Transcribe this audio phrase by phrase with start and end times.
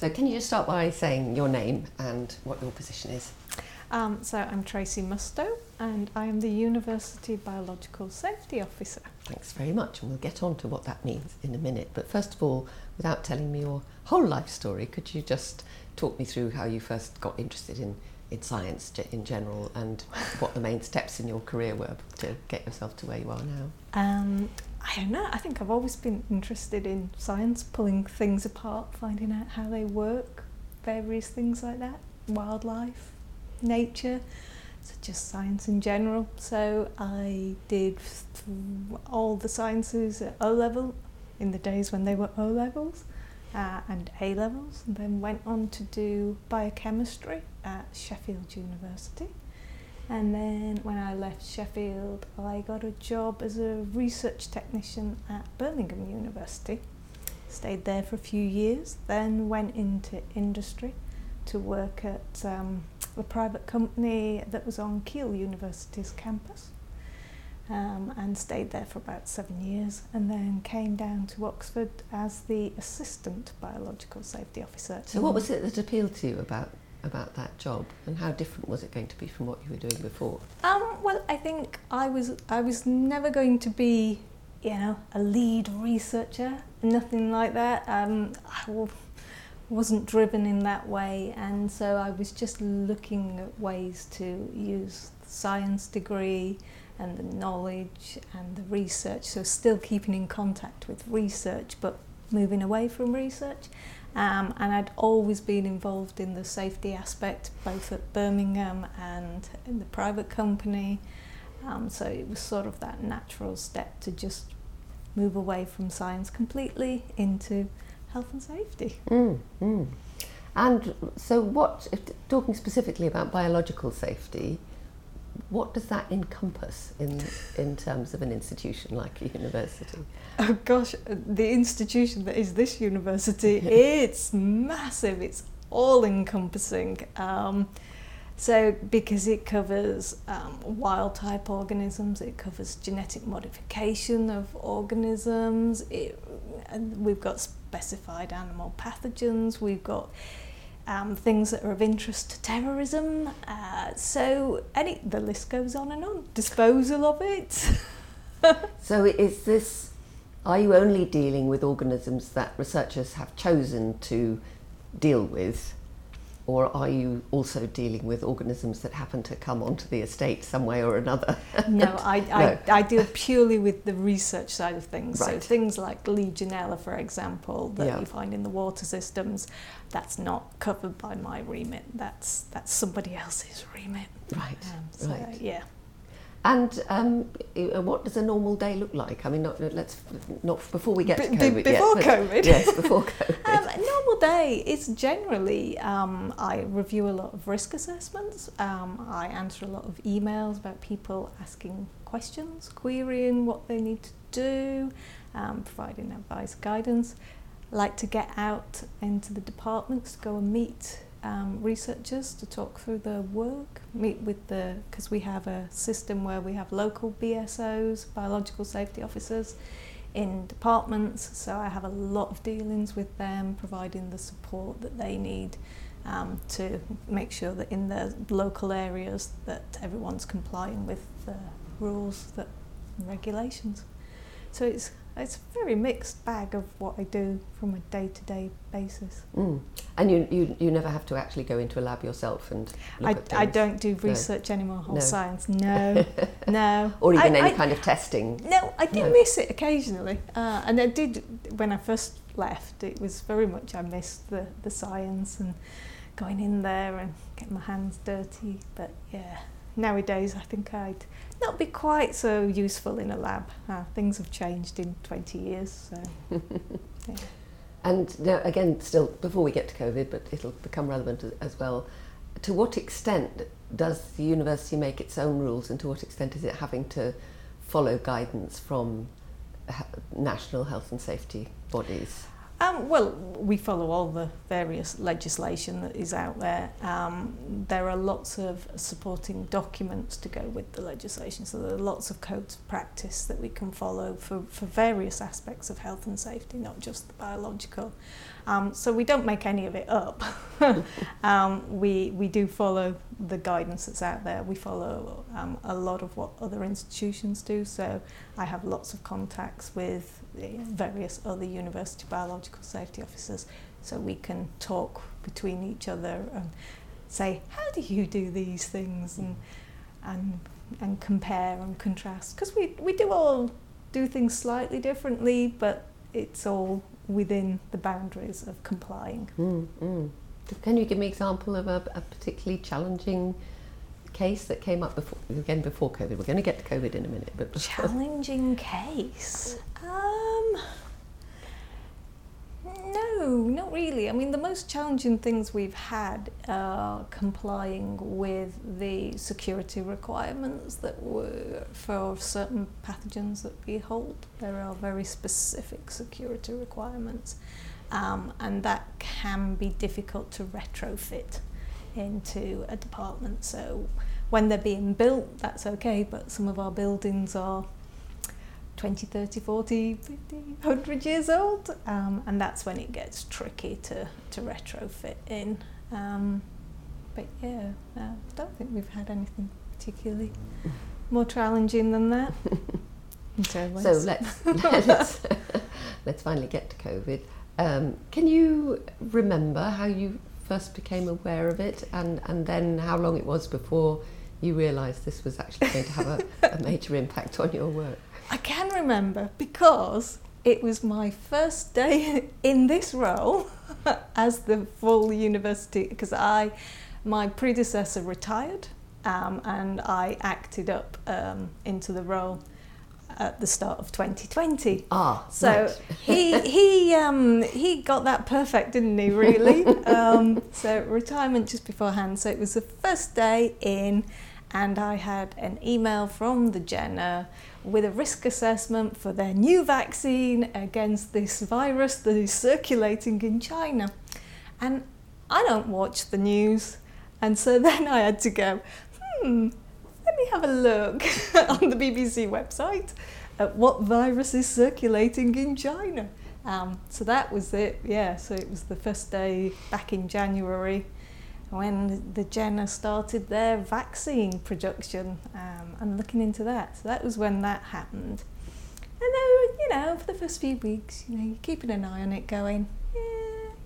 [0.00, 3.32] So, can you just start by saying your name and what your position is?
[3.90, 9.02] Um, so, I'm Tracey Mustoe and I am the University Biological Safety Officer.
[9.26, 11.90] Thanks very much, and we'll get on to what that means in a minute.
[11.92, 12.66] But first of all,
[12.96, 15.64] without telling me your whole life story, could you just
[15.96, 17.94] talk me through how you first got interested in,
[18.30, 20.04] in science in general and
[20.38, 23.42] what the main steps in your career were to get yourself to where you are
[23.42, 23.70] now?
[23.92, 24.48] Um,
[24.82, 25.28] I don't know.
[25.30, 29.84] I think I've always been interested in science, pulling things apart, finding out how they
[29.84, 30.44] work,
[30.84, 31.98] various things like that,
[32.28, 33.12] wildlife,
[33.62, 34.20] nature,
[34.82, 36.28] so just science in general.
[36.36, 37.98] So I did
[39.06, 40.94] all the sciences at O level
[41.38, 43.04] in the days when they were O levels
[43.54, 49.28] uh, and A levels, and then went on to do biochemistry at Sheffield University.
[50.10, 55.46] And then when I left Sheffield, I got a job as a research technician at
[55.56, 56.80] Birmingham University.
[57.48, 60.94] Stayed there for a few years, then went into industry
[61.46, 62.82] to work at um,
[63.16, 66.70] a private company that was on Keele University's campus.
[67.68, 72.40] Um, and stayed there for about seven years and then came down to Oxford as
[72.40, 75.02] the assistant biological safety officer.
[75.06, 76.70] So, what was it that appealed to you about
[77.02, 79.76] about that job, and how different was it going to be from what you were
[79.76, 80.40] doing before?
[80.64, 84.20] Um, well, I think I was I was never going to be,
[84.62, 87.84] you know, a lead researcher, nothing like that.
[87.86, 88.86] Um, I
[89.68, 95.10] wasn't driven in that way, and so I was just looking at ways to use
[95.22, 96.58] the science degree
[96.98, 99.24] and the knowledge and the research.
[99.24, 101.98] So still keeping in contact with research, but
[102.30, 103.68] moving away from research.
[104.14, 109.78] Um, and I'd always been involved in the safety aspect, both at Birmingham and in
[109.78, 110.98] the private company.
[111.64, 114.52] Um, so it was sort of that natural step to just
[115.14, 117.68] move away from science completely into
[118.12, 118.96] health and safety.
[119.08, 119.86] Mm, mm.
[120.56, 121.86] And so, what,
[122.28, 124.58] talking specifically about biological safety,
[125.50, 127.20] what does that encompass in,
[127.58, 129.98] in terms of an institution like a university?
[130.38, 136.98] Oh gosh, the institution that is this university, it's massive, it's all encompassing.
[137.16, 137.68] Um,
[138.36, 146.18] so, because it covers um, wild type organisms, it covers genetic modification of organisms, it,
[146.96, 150.08] we've got specified animal pathogens, we've got
[150.86, 153.30] um, things that are of interest to terrorism.
[153.46, 156.24] Uh, so any the list goes on and on.
[156.34, 157.70] Disposal of it.
[158.82, 159.90] so is this?
[160.44, 164.40] Are you only dealing with organisms that researchers have chosen to
[164.98, 165.74] deal with,
[166.50, 170.66] or are you also dealing with organisms that happen to come onto the estate some
[170.66, 171.36] way or another?
[171.68, 172.34] no, I, no.
[172.34, 175.20] I, I, deal purely with the research side of things.
[175.20, 175.40] Right.
[175.40, 178.00] So things like Legionella, for example, that yeah.
[178.00, 179.46] you find in the water systems,
[179.90, 181.84] that's not covered by my remit.
[181.94, 184.08] That's that's somebody else's remit.
[184.34, 184.58] Right.
[184.72, 185.40] Um, so, right.
[185.40, 185.62] Yeah.
[186.42, 187.24] And um,
[187.84, 189.26] what does a normal day look like?
[189.26, 190.00] I mean, not, let's
[190.42, 191.64] not before we get to COVID.
[191.64, 192.44] before yet, COVID.
[192.46, 193.46] Yes, before COVID.
[193.46, 198.50] um, normal day is generally um, I review a lot of risk assessments.
[198.58, 204.02] Um, I answer a lot of emails about people asking questions, querying what they need
[204.02, 204.92] to do,
[205.34, 207.16] um, providing advice, guidance.
[207.70, 212.80] Like to get out into the departments to go and meet um, researchers to talk
[212.80, 217.14] through the work, meet with the, because we have a system where we have local
[217.20, 219.56] BSOs, biological safety officers,
[220.14, 224.98] in departments, so I have a lot of dealings with them, providing the support that
[224.98, 225.56] they need
[226.04, 231.36] um, to make sure that in the local areas that everyone's complying with the
[231.78, 232.48] rules that
[233.06, 233.84] regulations.
[234.52, 239.22] So it's it's a very mixed bag of what I do from a day-to-day basis.
[239.36, 239.60] Mm.
[239.96, 242.72] And you, you you never have to actually go into a lab yourself and
[243.04, 244.54] I, I don't do research no.
[244.54, 245.00] anymore, whole no.
[245.00, 245.48] science.
[245.48, 246.04] No,
[246.48, 246.92] no.
[247.00, 248.40] Or even I, any I, kind of testing.
[248.44, 249.10] No, I did no.
[249.10, 251.22] miss it occasionally, uh, and I did
[251.58, 252.82] when I first left.
[252.82, 255.54] It was very much I missed the the science and
[256.16, 258.58] going in there and getting my hands dirty.
[258.74, 259.38] But yeah,
[259.76, 261.04] nowadays I think I'd
[261.40, 263.50] not be quite so useful in a lab.
[263.68, 265.90] Uh, things have changed in 20 years.
[265.90, 266.42] So,
[267.08, 267.16] yeah.
[267.82, 271.86] And now, again, still before we get to COVID, but it'll become relevant as well.
[272.42, 273.42] To what extent
[273.74, 277.14] does the university make its own rules, and to what extent is it having to
[277.62, 279.08] follow guidance from
[280.14, 282.26] national health and safety bodies?
[282.60, 286.70] Um, well, we follow all the various legislation that is out there.
[286.82, 287.34] Um,
[287.68, 292.10] there are lots of supporting documents to go with the legislation, so there are lots
[292.10, 296.20] of codes of practice that we can follow for, for various aspects of health and
[296.20, 297.94] safety, not just the biological.
[298.46, 300.22] Um, so we don't make any of it up.
[301.22, 304.42] um, we, we do follow the guidance that's out there.
[304.42, 307.64] We follow um, a lot of what other institutions do.
[307.64, 308.02] So
[308.36, 313.46] I have lots of contacts with various other university biological safety officers
[313.82, 316.50] so we can talk between each other and
[317.08, 319.18] say, how do you do these things?
[319.18, 319.36] And,
[320.04, 320.40] and,
[320.80, 322.36] and compare and contrast.
[322.36, 323.50] Because we, we do all
[323.92, 329.28] do things slightly differently, but it's all within the boundaries of complying.
[329.38, 330.10] Mm, mm.
[330.62, 333.34] Can you give me an example of a, a, particularly challenging
[334.20, 336.18] case that came up before again before COVID?
[336.18, 339.58] We're going to get to COVID in a minute, but challenging case.
[339.82, 340.56] Um,
[342.92, 344.10] no, not really.
[344.10, 351.02] I mean, the most challenging things we've had are complying with the security requirements that
[351.02, 354.26] were for certain pathogens that we hold.
[354.38, 357.36] There are very specific security requirements,
[357.90, 361.40] um, and that can be difficult to retrofit
[361.96, 363.44] into a department.
[363.44, 363.88] So
[364.30, 367.66] when they're being built, that's okay, but some of our buildings are
[368.76, 371.76] 20, 30, 40, 50, 100 years old.
[371.86, 375.58] Um, and that's when it gets tricky to, to retrofit in.
[375.92, 376.42] Um,
[377.14, 380.30] but yeah, uh, I don't think we've had anything particularly
[381.10, 382.32] more challenging than that.
[383.42, 384.46] so let's,
[384.86, 385.20] let's,
[386.06, 387.20] let's finally get to COVID.
[387.58, 392.96] Um, can you remember how you first became aware of it and, and then how
[392.96, 394.00] long it was before
[394.40, 397.98] you realised this was actually going to have a, a major impact on your work?
[398.30, 403.48] I can remember because it was my first day in this role
[404.16, 406.52] as the full university because I
[407.04, 408.68] my predecessor retired
[409.04, 412.42] um, and I acted up um, into the role
[413.18, 414.86] at the start of 2020.
[414.90, 415.80] Ah, so right.
[416.00, 419.10] he he um, he got that perfect, didn't he?
[419.10, 419.66] Really.
[419.86, 422.18] um, so retirement just beforehand.
[422.18, 424.04] So it was the first day in,
[424.52, 427.28] and I had an email from the Jenner
[427.62, 433.38] with a risk assessment for their new vaccine against this virus that is circulating in
[433.40, 433.92] China.
[434.60, 434.82] And
[435.28, 436.78] I don't watch the news,
[437.20, 438.60] and so then I had to go,
[439.00, 439.50] hmm,
[440.04, 441.02] let me have a look
[441.34, 442.92] on the BBC website
[443.38, 446.08] at what virus is circulating in China.
[446.44, 448.16] Um, so that was it, yeah.
[448.16, 450.86] So it was the first day back in January
[451.50, 456.78] when the Jenner started their vaccine production um, and looking into that.
[456.78, 458.22] So that was when that happened.
[459.02, 462.02] And then, you know, for the first few weeks, you know, you're keeping an eye
[462.02, 463.00] on it going, yeah,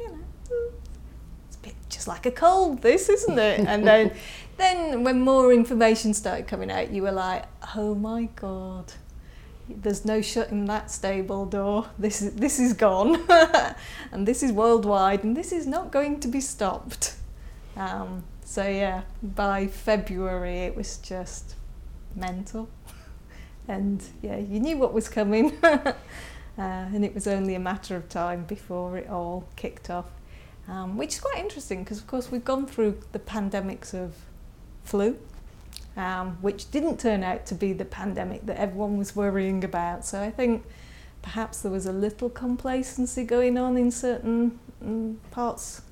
[0.00, 0.70] you know,
[1.46, 3.60] it's a bit just like a cold, this, isn't it?
[3.60, 4.12] and then,
[4.56, 7.44] then when more information started coming out, you were like,
[7.76, 8.92] oh my God,
[9.69, 11.88] there's no shutting that stable door.
[11.98, 13.22] This is, this is gone.
[14.12, 17.16] and this is worldwide, and this is not going to be stopped.
[17.76, 21.54] Um, so yeah, by February it was just
[22.14, 22.68] mental,
[23.68, 25.92] and yeah, you knew what was coming, uh,
[26.56, 30.06] and it was only a matter of time before it all kicked off,
[30.68, 34.14] um, which is quite interesting because of course we've gone through the pandemics of
[34.84, 35.16] flu.
[35.96, 40.04] Um, which didn't turn out to be the pandemic that everyone was worrying about.
[40.04, 40.64] So I think
[41.22, 45.82] perhaps there was a little complacency going on in certain um, parts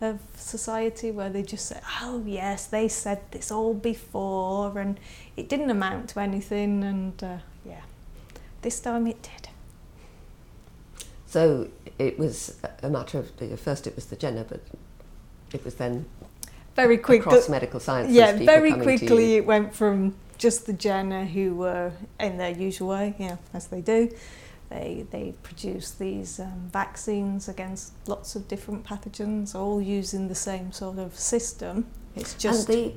[0.00, 4.98] of society where they just say, oh, yes, they said this all before, and
[5.36, 7.82] it didn't amount to anything, and uh, yeah,
[8.62, 9.48] this time it did.
[11.26, 14.60] So it was a matter of, first it was the Jenner, but
[15.52, 16.06] it was then
[16.74, 18.14] very quick across the, medical sciences.
[18.14, 23.14] Yeah, very quickly it went from just the Jenner who were in their usual way,
[23.18, 24.10] yeah, as they do,
[24.70, 30.72] they, they produce these um, vaccines against lots of different pathogens, all using the same
[30.72, 31.86] sort of system.
[32.14, 32.68] It's just.
[32.68, 32.92] The,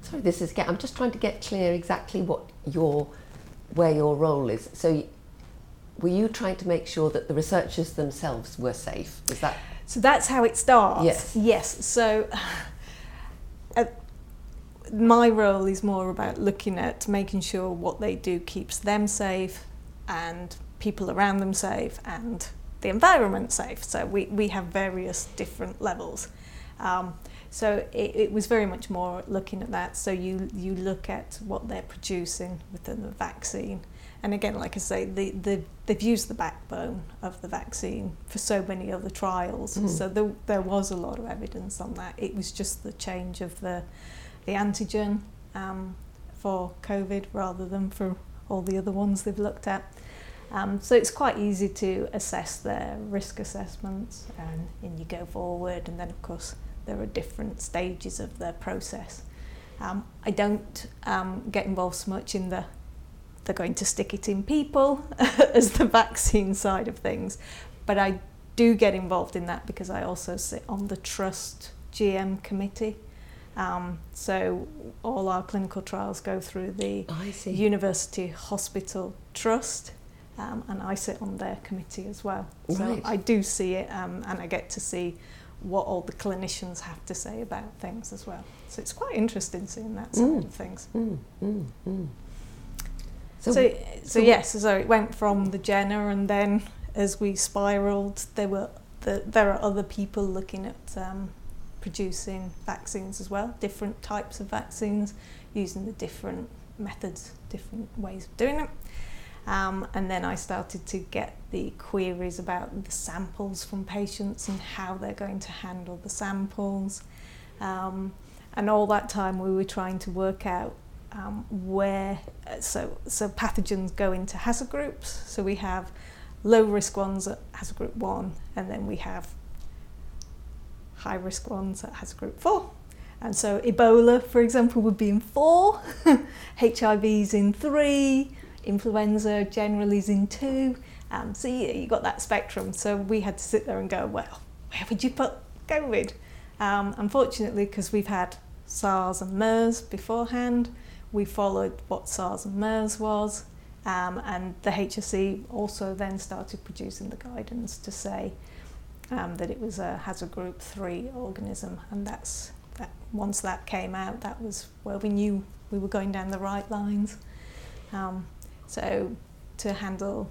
[0.00, 0.54] sorry, this is.
[0.56, 3.08] I'm just trying to get clear exactly what your,
[3.74, 4.70] where your role is.
[4.72, 5.06] So,
[5.98, 9.20] were you trying to make sure that the researchers themselves were safe?
[9.28, 9.58] Is that?
[9.84, 11.04] So that's how it starts.
[11.04, 11.36] Yes.
[11.36, 11.84] Yes.
[11.84, 12.28] So.
[13.74, 13.86] Uh,
[14.92, 19.64] my role is more about looking at making sure what they do keeps them safe
[20.06, 22.48] and people around them safe and
[22.80, 23.82] the environment safe.
[23.84, 26.28] So we, we have various different levels.
[26.80, 27.14] Um,
[27.50, 29.96] so it, it was very much more looking at that.
[29.96, 33.80] So you, you look at what they're producing within the vaccine
[34.22, 38.38] and again, like I say, the, the, they've used the backbone of the vaccine for
[38.38, 39.76] so many other trials.
[39.76, 39.88] Mm.
[39.88, 42.14] So there, there was a lot of evidence on that.
[42.16, 43.82] It was just the change of the,
[44.46, 45.22] the antigen
[45.56, 45.96] um,
[46.34, 48.16] for COVID rather than for
[48.48, 49.92] all the other ones they've looked at.
[50.52, 55.88] Um, so it's quite easy to assess their risk assessments and, and you go forward
[55.88, 56.54] and then of course
[56.84, 59.22] there are different stages of the process.
[59.80, 62.66] Um, I don't um, get involved so much in the
[63.44, 67.38] they're going to stick it in people as the vaccine side of things.
[67.86, 68.20] But I
[68.54, 72.96] do get involved in that because I also sit on the Trust GM committee.
[73.56, 74.68] Um, so
[75.02, 77.06] all our clinical trials go through the
[77.50, 79.92] University Hospital Trust.
[80.38, 82.46] Um, and I sit on their committee as well.
[82.70, 83.02] So right.
[83.04, 85.16] I do see it um, and I get to see
[85.60, 88.42] what all the clinicians have to say about things as well.
[88.68, 90.44] So it's quite interesting seeing that side Mm.
[90.44, 90.88] of things.
[90.94, 92.06] Mm, mm, mm.
[93.40, 93.74] So, so,
[94.04, 96.62] so yes, so it went from the Jenner, and then
[96.94, 98.70] as we spiraled, there were
[99.00, 101.30] the, there are other people looking at um,
[101.80, 105.14] producing vaccines as well, different types of vaccines,
[105.54, 106.48] using the different
[106.78, 108.70] methods, different ways of doing it.
[109.46, 114.60] Um, and then I started to get the queries about the samples from patients and
[114.60, 117.02] how they're going to handle the samples.
[117.60, 118.12] Um,
[118.54, 120.74] and all that time we were trying to work out
[121.12, 125.08] um, where uh, so so pathogens go into hazard groups.
[125.26, 125.92] So we have
[126.44, 129.28] low risk ones at hazard group one, and then we have
[130.96, 132.70] high risk ones at hazard group four.
[133.20, 135.80] And so Ebola, for example, would be in four,
[136.56, 138.32] HIV's in three,
[138.64, 140.76] influenza generally is in two.
[141.10, 142.72] Um, so you, you got that spectrum.
[142.72, 144.40] So we had to sit there and go, well,
[144.70, 145.34] where would you put
[145.68, 146.12] COVID?
[146.60, 150.70] Um, unfortunately, because we've had SARS and MERS beforehand,
[151.12, 153.44] we followed what SARS and MERS was,
[153.84, 158.32] um, and the HSE also then started producing the guidance to say
[159.10, 162.90] um, that it was a hazard group three organism, and that's that.
[163.12, 166.68] Once that came out, that was where we knew we were going down the right
[166.70, 167.18] lines.
[167.92, 168.26] Um,
[168.66, 169.14] so
[169.58, 170.30] to handle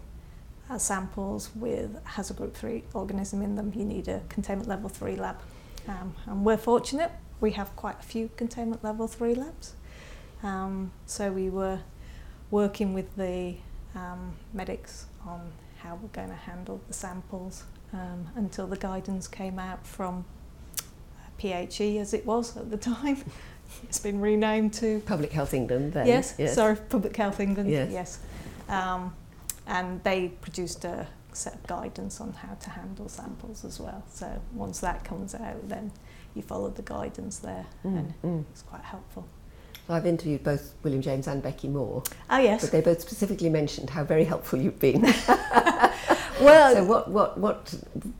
[0.70, 5.16] uh, samples with hazard group three organism in them, you need a containment level three
[5.16, 5.38] lab,
[5.88, 7.12] um, and we're fortunate
[7.42, 9.74] we have quite a few containment level three labs.
[10.44, 11.80] Um, so we were
[12.52, 13.56] working with the
[13.96, 19.60] um, medics on how we're going to handle the samples um, until the guidance came
[19.60, 20.24] out from
[21.40, 23.24] PHE as it was at the time.
[23.84, 26.08] It's been renamed to Public Health England then.
[26.08, 27.70] Yes, sorry, Public Health England.
[27.70, 27.90] Yes.
[27.92, 28.20] yes.
[28.70, 29.14] Um,
[29.68, 34.04] and they produced a set of guidance on how to handle samples as well.
[34.12, 35.92] So once that comes out, then
[36.36, 38.46] you follow the guidance there, Mm, and mm.
[38.52, 39.28] it's quite helpful.
[39.88, 42.62] So I've interviewed both William James and Becky Moore, Oh yes.
[42.62, 45.02] but they both specifically mentioned how very helpful you've been.
[46.40, 47.74] well, so what, what, what,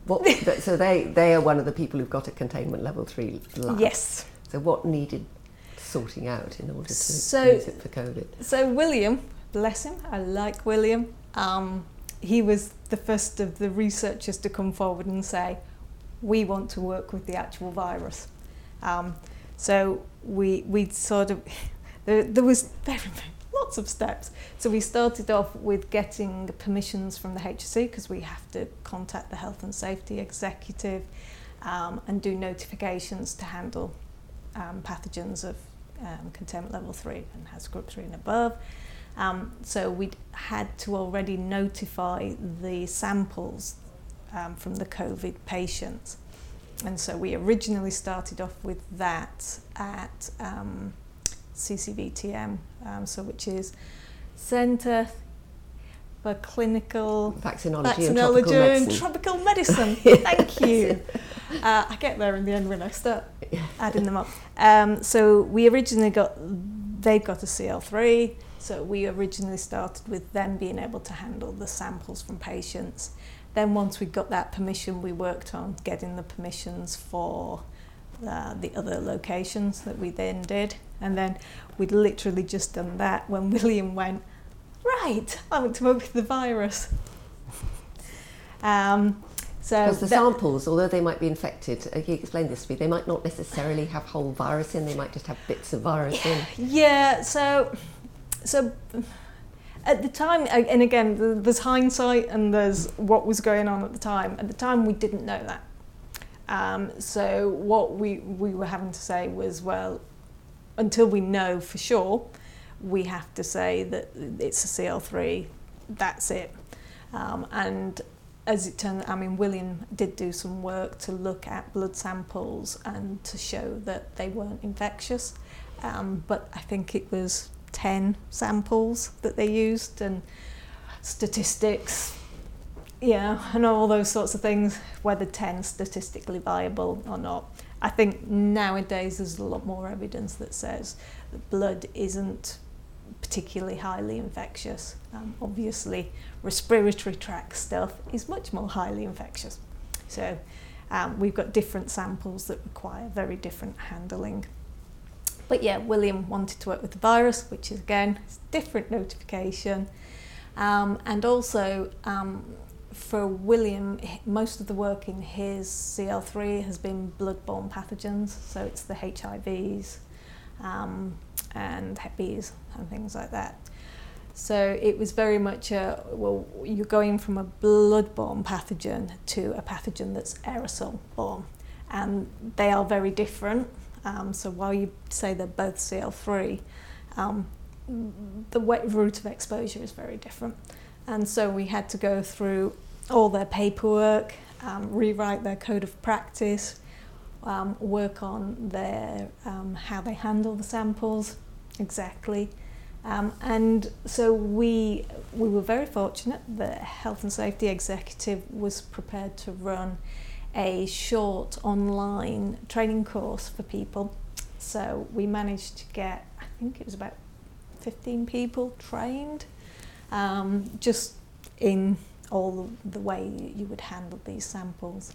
[0.06, 0.28] what?
[0.60, 3.80] so they, they are one of the people who've got a containment level three lab.
[3.80, 4.26] yes.
[4.50, 5.26] So what needed
[5.92, 8.26] sorting out in order to So- use it for COVID?
[8.42, 9.20] So William,
[9.52, 11.14] bless him, I like William.
[11.36, 11.86] Um,
[12.22, 15.58] he was the first of the researchers to come forward and say,
[16.22, 18.28] we want to work with the actual virus.
[18.82, 19.16] Um,
[19.58, 21.42] so we we sort of
[22.06, 24.32] there, there was very, very lots of steps.
[24.60, 29.30] So we started off with getting permissions from the HSE because we have to contact
[29.30, 31.04] the health and safety executive
[31.64, 33.94] um, and do notifications to handle
[34.56, 35.56] um, pathogens of
[36.02, 38.56] um, containment level three and has group three and above.
[39.18, 43.76] Um, so we had to already notify the samples
[44.34, 46.18] um, from the COVID patients.
[46.86, 50.94] And so we originally started off with that at um,
[51.56, 53.74] CCVTM, um, so which is
[54.36, 55.08] Centre
[56.24, 58.90] for Clinical Vaccinology, and Vaccinology tropical medicine.
[58.90, 59.96] and Tropical Medicine.
[60.24, 61.02] Thank you.
[61.64, 63.24] Uh, I get there in the end when I start
[63.80, 64.28] adding them up.
[64.58, 66.34] Um, so we originally got,
[67.02, 71.68] they've got a CL3, so we originally started with them being able to handle the
[71.68, 73.12] samples from patients.
[73.54, 77.64] Then once we got that permission, we worked on getting the permissions for
[78.26, 80.76] uh, the other locations that we then did.
[81.02, 81.38] And then
[81.78, 84.22] we'd literally just done that when William went,
[84.84, 86.90] right, I want to work with the virus.
[88.64, 89.24] Um,
[89.62, 92.78] so Because the samples, although they might be infected, uh, you explained this to me,
[92.78, 96.26] they might not necessarily have whole virus in, they might just have bits of virus
[96.26, 96.46] in.
[96.58, 97.76] Yeah, so
[98.44, 98.72] so
[99.86, 104.00] at the time, and again, there's hindsight and there's what was going on at the
[104.00, 104.36] time.
[104.40, 105.64] At the time, we didn't know that.
[106.50, 110.02] Um, so what we we were having to say was, well,
[110.78, 112.26] until we know for sure,
[112.82, 115.46] we have to say that it's a CL3.
[115.90, 116.54] that's it.
[117.14, 118.02] Um, and
[118.48, 122.80] as it turned, I mean, William did do some work to look at blood samples
[122.86, 125.34] and to show that they weren't infectious.
[125.84, 130.22] Um, but I think it was 10 samples that they used and
[131.02, 132.18] statistics,
[133.00, 137.46] yeah, and all those sorts of things, whether 10 statistically viable or not.
[137.82, 140.96] I think nowadays there's a lot more evidence that says
[141.32, 142.60] that blood isn't
[143.22, 144.96] particularly highly infectious.
[145.14, 146.12] Um, obviously,
[146.44, 149.60] respiratory tract stuff is much more highly infectious.
[150.08, 150.38] So
[150.90, 154.46] um, we've got different samples that require very different handling.
[155.48, 158.20] But yeah, William wanted to work with the virus, which is again
[158.52, 159.88] different notification.
[160.58, 162.44] Um, and also um,
[162.92, 168.82] for William, most of the work in his CL3 has been blood-borne pathogens, so it's
[168.82, 169.98] the HIVs
[170.62, 171.18] um,
[171.56, 173.56] and Bs and things like that.
[174.34, 179.62] So it was very much a, well, you're going from a blood-borne pathogen to a
[179.62, 181.46] pathogen that's aerosol-borne.
[181.90, 183.68] And they are very different.
[184.06, 186.62] Um, so while you say they're both CL3,
[187.18, 187.46] um,
[188.52, 190.56] the route of exposure is very different.
[191.08, 192.76] And so we had to go through
[193.10, 196.80] all their paperwork, um, rewrite their code of practice,
[197.44, 201.38] um, work on their um, how they handle the samples
[201.82, 202.50] exactly.
[203.04, 209.38] Um, and so we we were very fortunate that health and safety executive was prepared
[209.38, 209.98] to run
[210.54, 214.16] a short online training course for people.
[214.60, 217.16] So we managed to get I think it was about
[217.80, 219.46] 15 people trained
[220.12, 221.16] um, just
[221.58, 221.98] in
[222.30, 225.14] all the way you would handle these samples.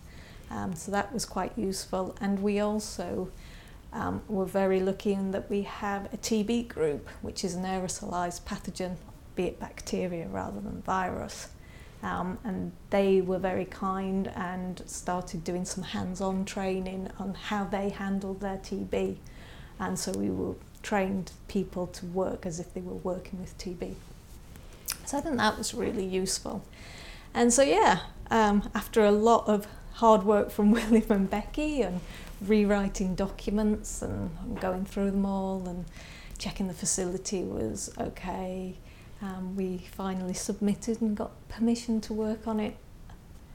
[0.51, 2.15] Um, so that was quite useful.
[2.21, 3.31] And we also
[3.97, 8.43] um, we're very lucky in that we have a TB group, which is an aerosolized
[8.43, 8.97] pathogen,
[9.35, 11.49] be it bacteria rather than virus.
[12.03, 17.89] Um, and they were very kind and started doing some hands-on training on how they
[17.89, 19.17] handled their TB.
[19.81, 23.95] And so we were trained people to work as if they were working with TB.
[25.07, 26.63] So I think that was really useful.
[27.33, 28.01] And so, yeah,
[28.31, 32.03] um, after a lot of hard work from William and Becky and
[32.41, 35.85] rewriting documents and going through them all and
[36.39, 38.77] checking the facility was okay,
[39.23, 42.77] um, we finally submitted and got permission to work on it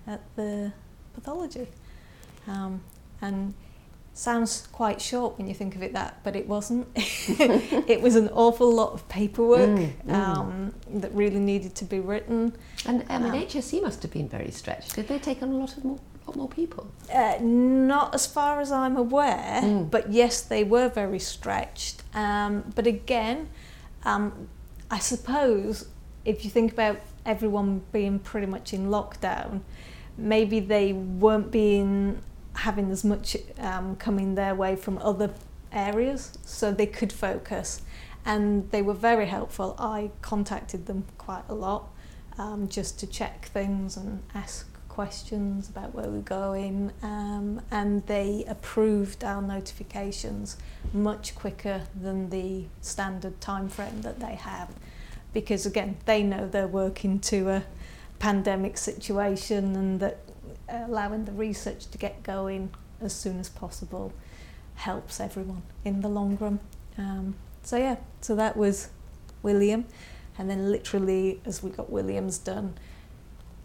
[0.08, 0.74] at the
[1.14, 1.68] pathology.
[2.48, 2.82] Um,
[3.22, 3.54] and
[4.14, 6.88] sounds quite short when you think of it that, but it wasn't.
[6.96, 10.14] it was an awful lot of paperwork mm, mm.
[10.14, 12.54] Um, that really needed to be written.
[12.86, 14.96] And I mean, um, HSE must have been very stretched.
[14.96, 16.00] Did they take on a lot of more?
[16.28, 16.92] Lot more people?
[17.14, 19.90] Uh, not as far as I'm aware, mm.
[19.90, 22.04] but yes, they were very stretched.
[22.14, 23.50] Um, but again,
[24.04, 24.48] um,
[24.90, 25.88] I suppose
[26.26, 29.62] if you think about everyone being pretty much in lockdown,
[30.18, 32.22] maybe they weren't being
[32.54, 35.34] having as much um, coming their way from other
[35.72, 37.82] areas, so they could focus.
[38.26, 39.76] And they were very helpful.
[39.80, 41.90] I contacted them quite a lot
[42.38, 48.44] um, just to check things and ask questions about where we're going, um, and they
[48.46, 50.58] approved our notifications
[50.92, 54.70] much quicker than the standard time frame that they have.
[55.32, 57.64] Because again, they know they're working to a
[58.20, 60.18] pandemic situation and that
[60.68, 64.12] allowing the research to get going as soon as possible
[64.76, 66.60] helps everyone in the long run.
[66.98, 68.90] Um, so yeah, so that was
[69.42, 69.86] William,
[70.38, 72.74] and then literally as we got Williams done,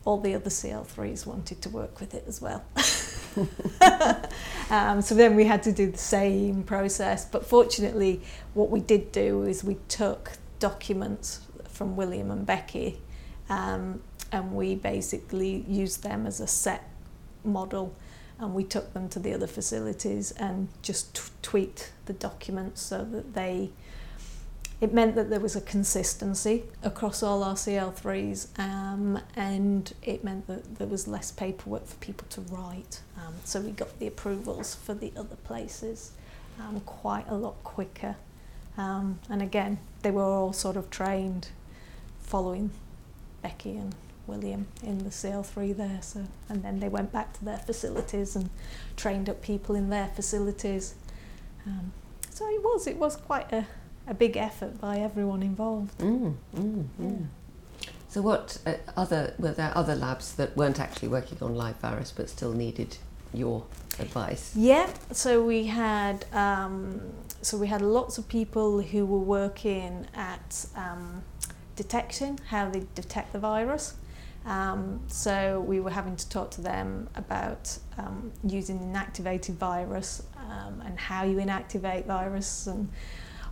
[0.07, 2.65] all the other CL3s wanted to work with it as well.
[4.71, 8.23] um, so then we had to do the same process, but fortunately,
[8.55, 13.03] what we did do is we took documents from William and Becky,
[13.51, 14.01] um,
[14.33, 16.89] and we basically used them as a set
[17.45, 17.95] model
[18.39, 23.05] and we took them to the other facilities and just t- tweaked the documents so
[23.05, 23.71] that they
[24.81, 30.47] it meant that there was a consistency across all our CL3s um, and it meant
[30.49, 33.01] that there was less paperwork for people to write.
[33.17, 36.13] Um, so we got the approvals for the other places
[36.61, 38.17] um, quite a lot quicker.
[38.77, 41.49] Um, and again, they were all sort of trained
[42.21, 42.71] following
[43.43, 43.95] Becky and
[44.27, 46.01] William in the CL3 there.
[46.03, 48.51] So, and then they went back to their facilities and
[48.97, 50.95] trained up people in their facilities.
[51.67, 51.93] Um,
[52.31, 53.67] so it was it was quite a,
[54.07, 55.99] a big effort by everyone involved.
[55.99, 57.07] Mm, mm, yeah.
[57.07, 57.27] mm.
[58.09, 62.13] So what uh, other were there other labs that weren't actually working on live virus
[62.17, 62.97] but still needed
[63.35, 63.65] your
[63.99, 64.53] advice?
[64.57, 67.01] Yeah, so we had um,
[67.43, 71.23] so we had lots of people who were working at um,
[71.77, 73.95] detection, how they detect the virus.
[74.47, 80.81] Um, so we were having to talk to them about um, using inactivated virus um,
[80.87, 82.89] and how you inactivate virus and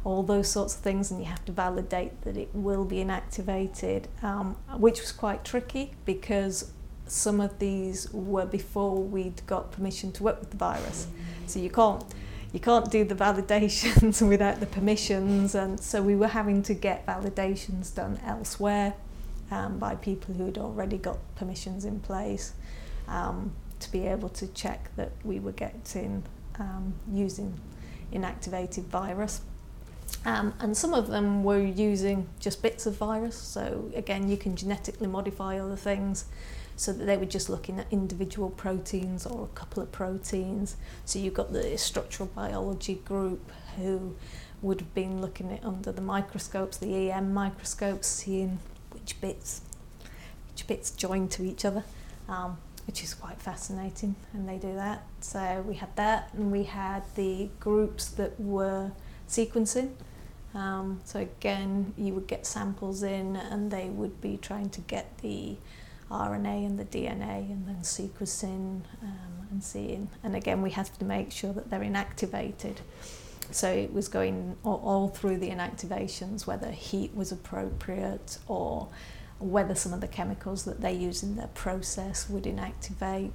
[0.04, 4.04] all those sorts of things, and you have to validate that it will be inactivated,
[4.22, 6.72] um, which was quite tricky because
[7.06, 11.06] some of these were before we'd got permission to work with the virus.
[11.46, 12.02] So you can't
[12.52, 17.06] you can't do the validations without the permissions, and so we were having to get
[17.06, 18.94] validations done elsewhere
[19.50, 22.52] um, by people who had already got permissions in place
[23.08, 26.22] um, to be able to check that we were getting
[26.58, 27.58] um, using
[28.12, 29.40] inactivated virus.
[30.24, 34.56] Um, and some of them were using just bits of virus, so again, you can
[34.56, 36.24] genetically modify other things
[36.76, 40.76] so that they were just looking at individual proteins or a couple of proteins.
[41.04, 44.16] So you've got the structural biology group who
[44.62, 48.58] would have been looking at under the microscopes, the EM microscopes, seeing
[48.90, 49.60] which bits
[50.50, 51.82] which bits join to each other,
[52.28, 55.02] um, which is quite fascinating, and they do that.
[55.20, 58.92] So we had that, and we had the groups that were
[59.34, 59.92] sequencing.
[60.54, 65.18] Um, so again, you would get samples in, and they would be trying to get
[65.18, 65.56] the
[66.10, 70.08] RNA and the DNA and then sequencing um, and seeing.
[70.22, 72.76] And again, we have to make sure that they're inactivated.
[73.50, 78.88] So it was going all, all through the inactivations, whether heat was appropriate or
[79.38, 83.32] whether some of the chemicals that they use in their process would inactivate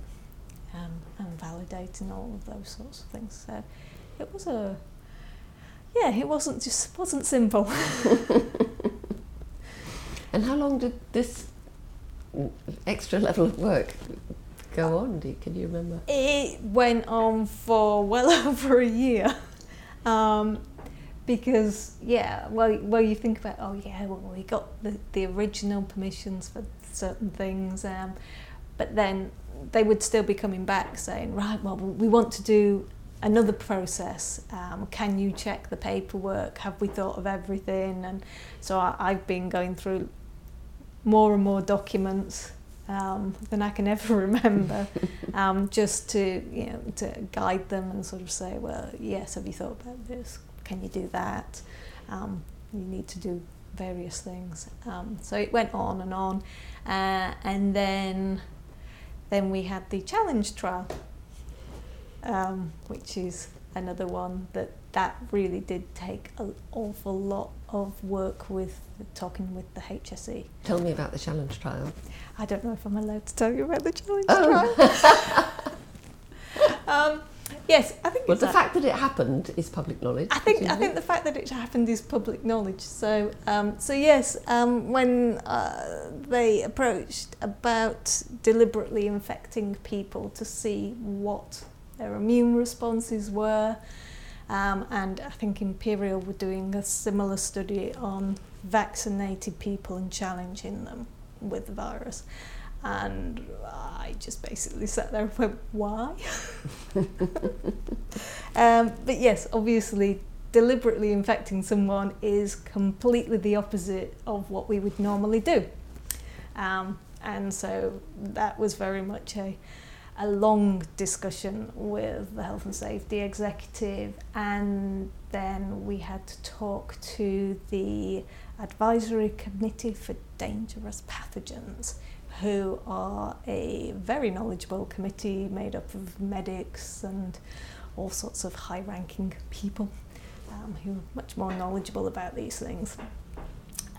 [0.73, 3.45] um, and validating all of those sorts of things.
[3.45, 3.63] So
[4.19, 4.77] it was a,
[5.95, 7.65] yeah, it wasn't just wasn't simple.
[10.33, 11.47] and how long did this
[12.85, 13.93] extra level of work
[14.75, 15.19] go on?
[15.19, 15.99] Do you, can you remember?
[16.07, 19.35] It went on for well over a year.
[20.05, 20.59] Um,
[21.25, 25.83] because yeah, well, well, you think about oh yeah, well we got the, the original
[25.83, 28.13] permissions for certain things, um,
[28.77, 29.31] but then
[29.71, 32.87] they would still be coming back saying right, well we want to do
[33.21, 34.41] another process.
[34.51, 36.59] Um, can you check the paperwork?
[36.59, 38.05] Have we thought of everything?
[38.05, 38.23] And
[38.61, 40.09] so I, I've been going through
[41.03, 42.51] more and more documents
[42.87, 44.87] um, than I can ever remember,
[45.33, 49.45] um, just to you know to guide them and sort of say, well, yes, have
[49.45, 50.39] you thought about this?
[50.63, 51.61] Can you do that?
[52.09, 53.41] Um, you need to do
[53.75, 54.69] various things.
[54.85, 56.43] Um, so it went on and on,
[56.85, 58.41] uh, and then
[59.29, 60.87] then we had the challenge trial,
[62.23, 68.49] um, which is another one that that really did take an awful lot of work
[68.49, 68.79] with
[69.13, 70.45] talking with the HSE.
[70.63, 71.93] Tell me about the challenge trial.
[72.37, 74.73] I don't know if I'm allowed to tell you about the challenge oh.
[74.75, 75.73] trial.
[76.87, 77.21] um,
[77.67, 78.27] yes, I think.
[78.27, 80.29] Well, the fact that it happened is public knowledge.
[80.31, 80.63] I think.
[80.63, 82.81] I think the fact that it happened is public knowledge.
[82.81, 90.93] So, um, so yes, um, when uh, they approached about deliberately infecting people to see
[90.99, 91.63] what
[91.99, 93.77] their immune responses were.
[94.49, 100.85] Um, and I think Imperial were doing a similar study on vaccinated people and challenging
[100.85, 101.05] them
[101.39, 102.23] with the virus.
[102.83, 106.15] And I just basically sat there and went, why?
[108.55, 114.97] um, but yes, obviously, deliberately infecting someone is completely the opposite of what we would
[114.99, 115.67] normally do.
[116.55, 119.57] Um, and so that was very much a,
[120.19, 126.99] a long discussion with the health and safety executive, and then we had to talk
[126.99, 128.23] to the
[128.59, 131.95] advisory committee for dangerous pathogens,
[132.41, 137.39] who are a very knowledgeable committee made up of medics and
[137.95, 139.89] all sorts of high ranking people
[140.51, 142.97] um, who are much more knowledgeable about these things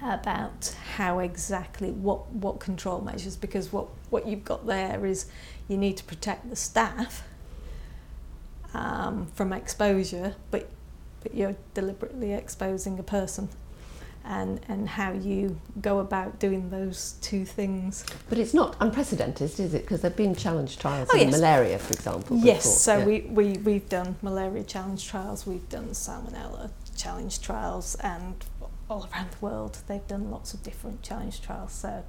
[0.02, 5.26] about how exactly what what control measures because what what you've got there is
[5.68, 7.22] you need to protect the staff
[8.72, 10.70] um, from exposure but
[11.22, 13.48] but you're deliberately exposing a person
[14.24, 19.74] and and how you go about doing those two things but it's not unprecedented is
[19.74, 21.40] it because there've been challenge trials oh, in yes.
[21.40, 22.72] malaria for example yes before.
[22.72, 23.04] so yeah.
[23.04, 28.44] we, we we've done malaria challenge trials we've done salmonella challenge trials and
[28.90, 29.78] all around the world.
[29.86, 31.72] They've done lots of different challenge trials.
[31.72, 32.04] So,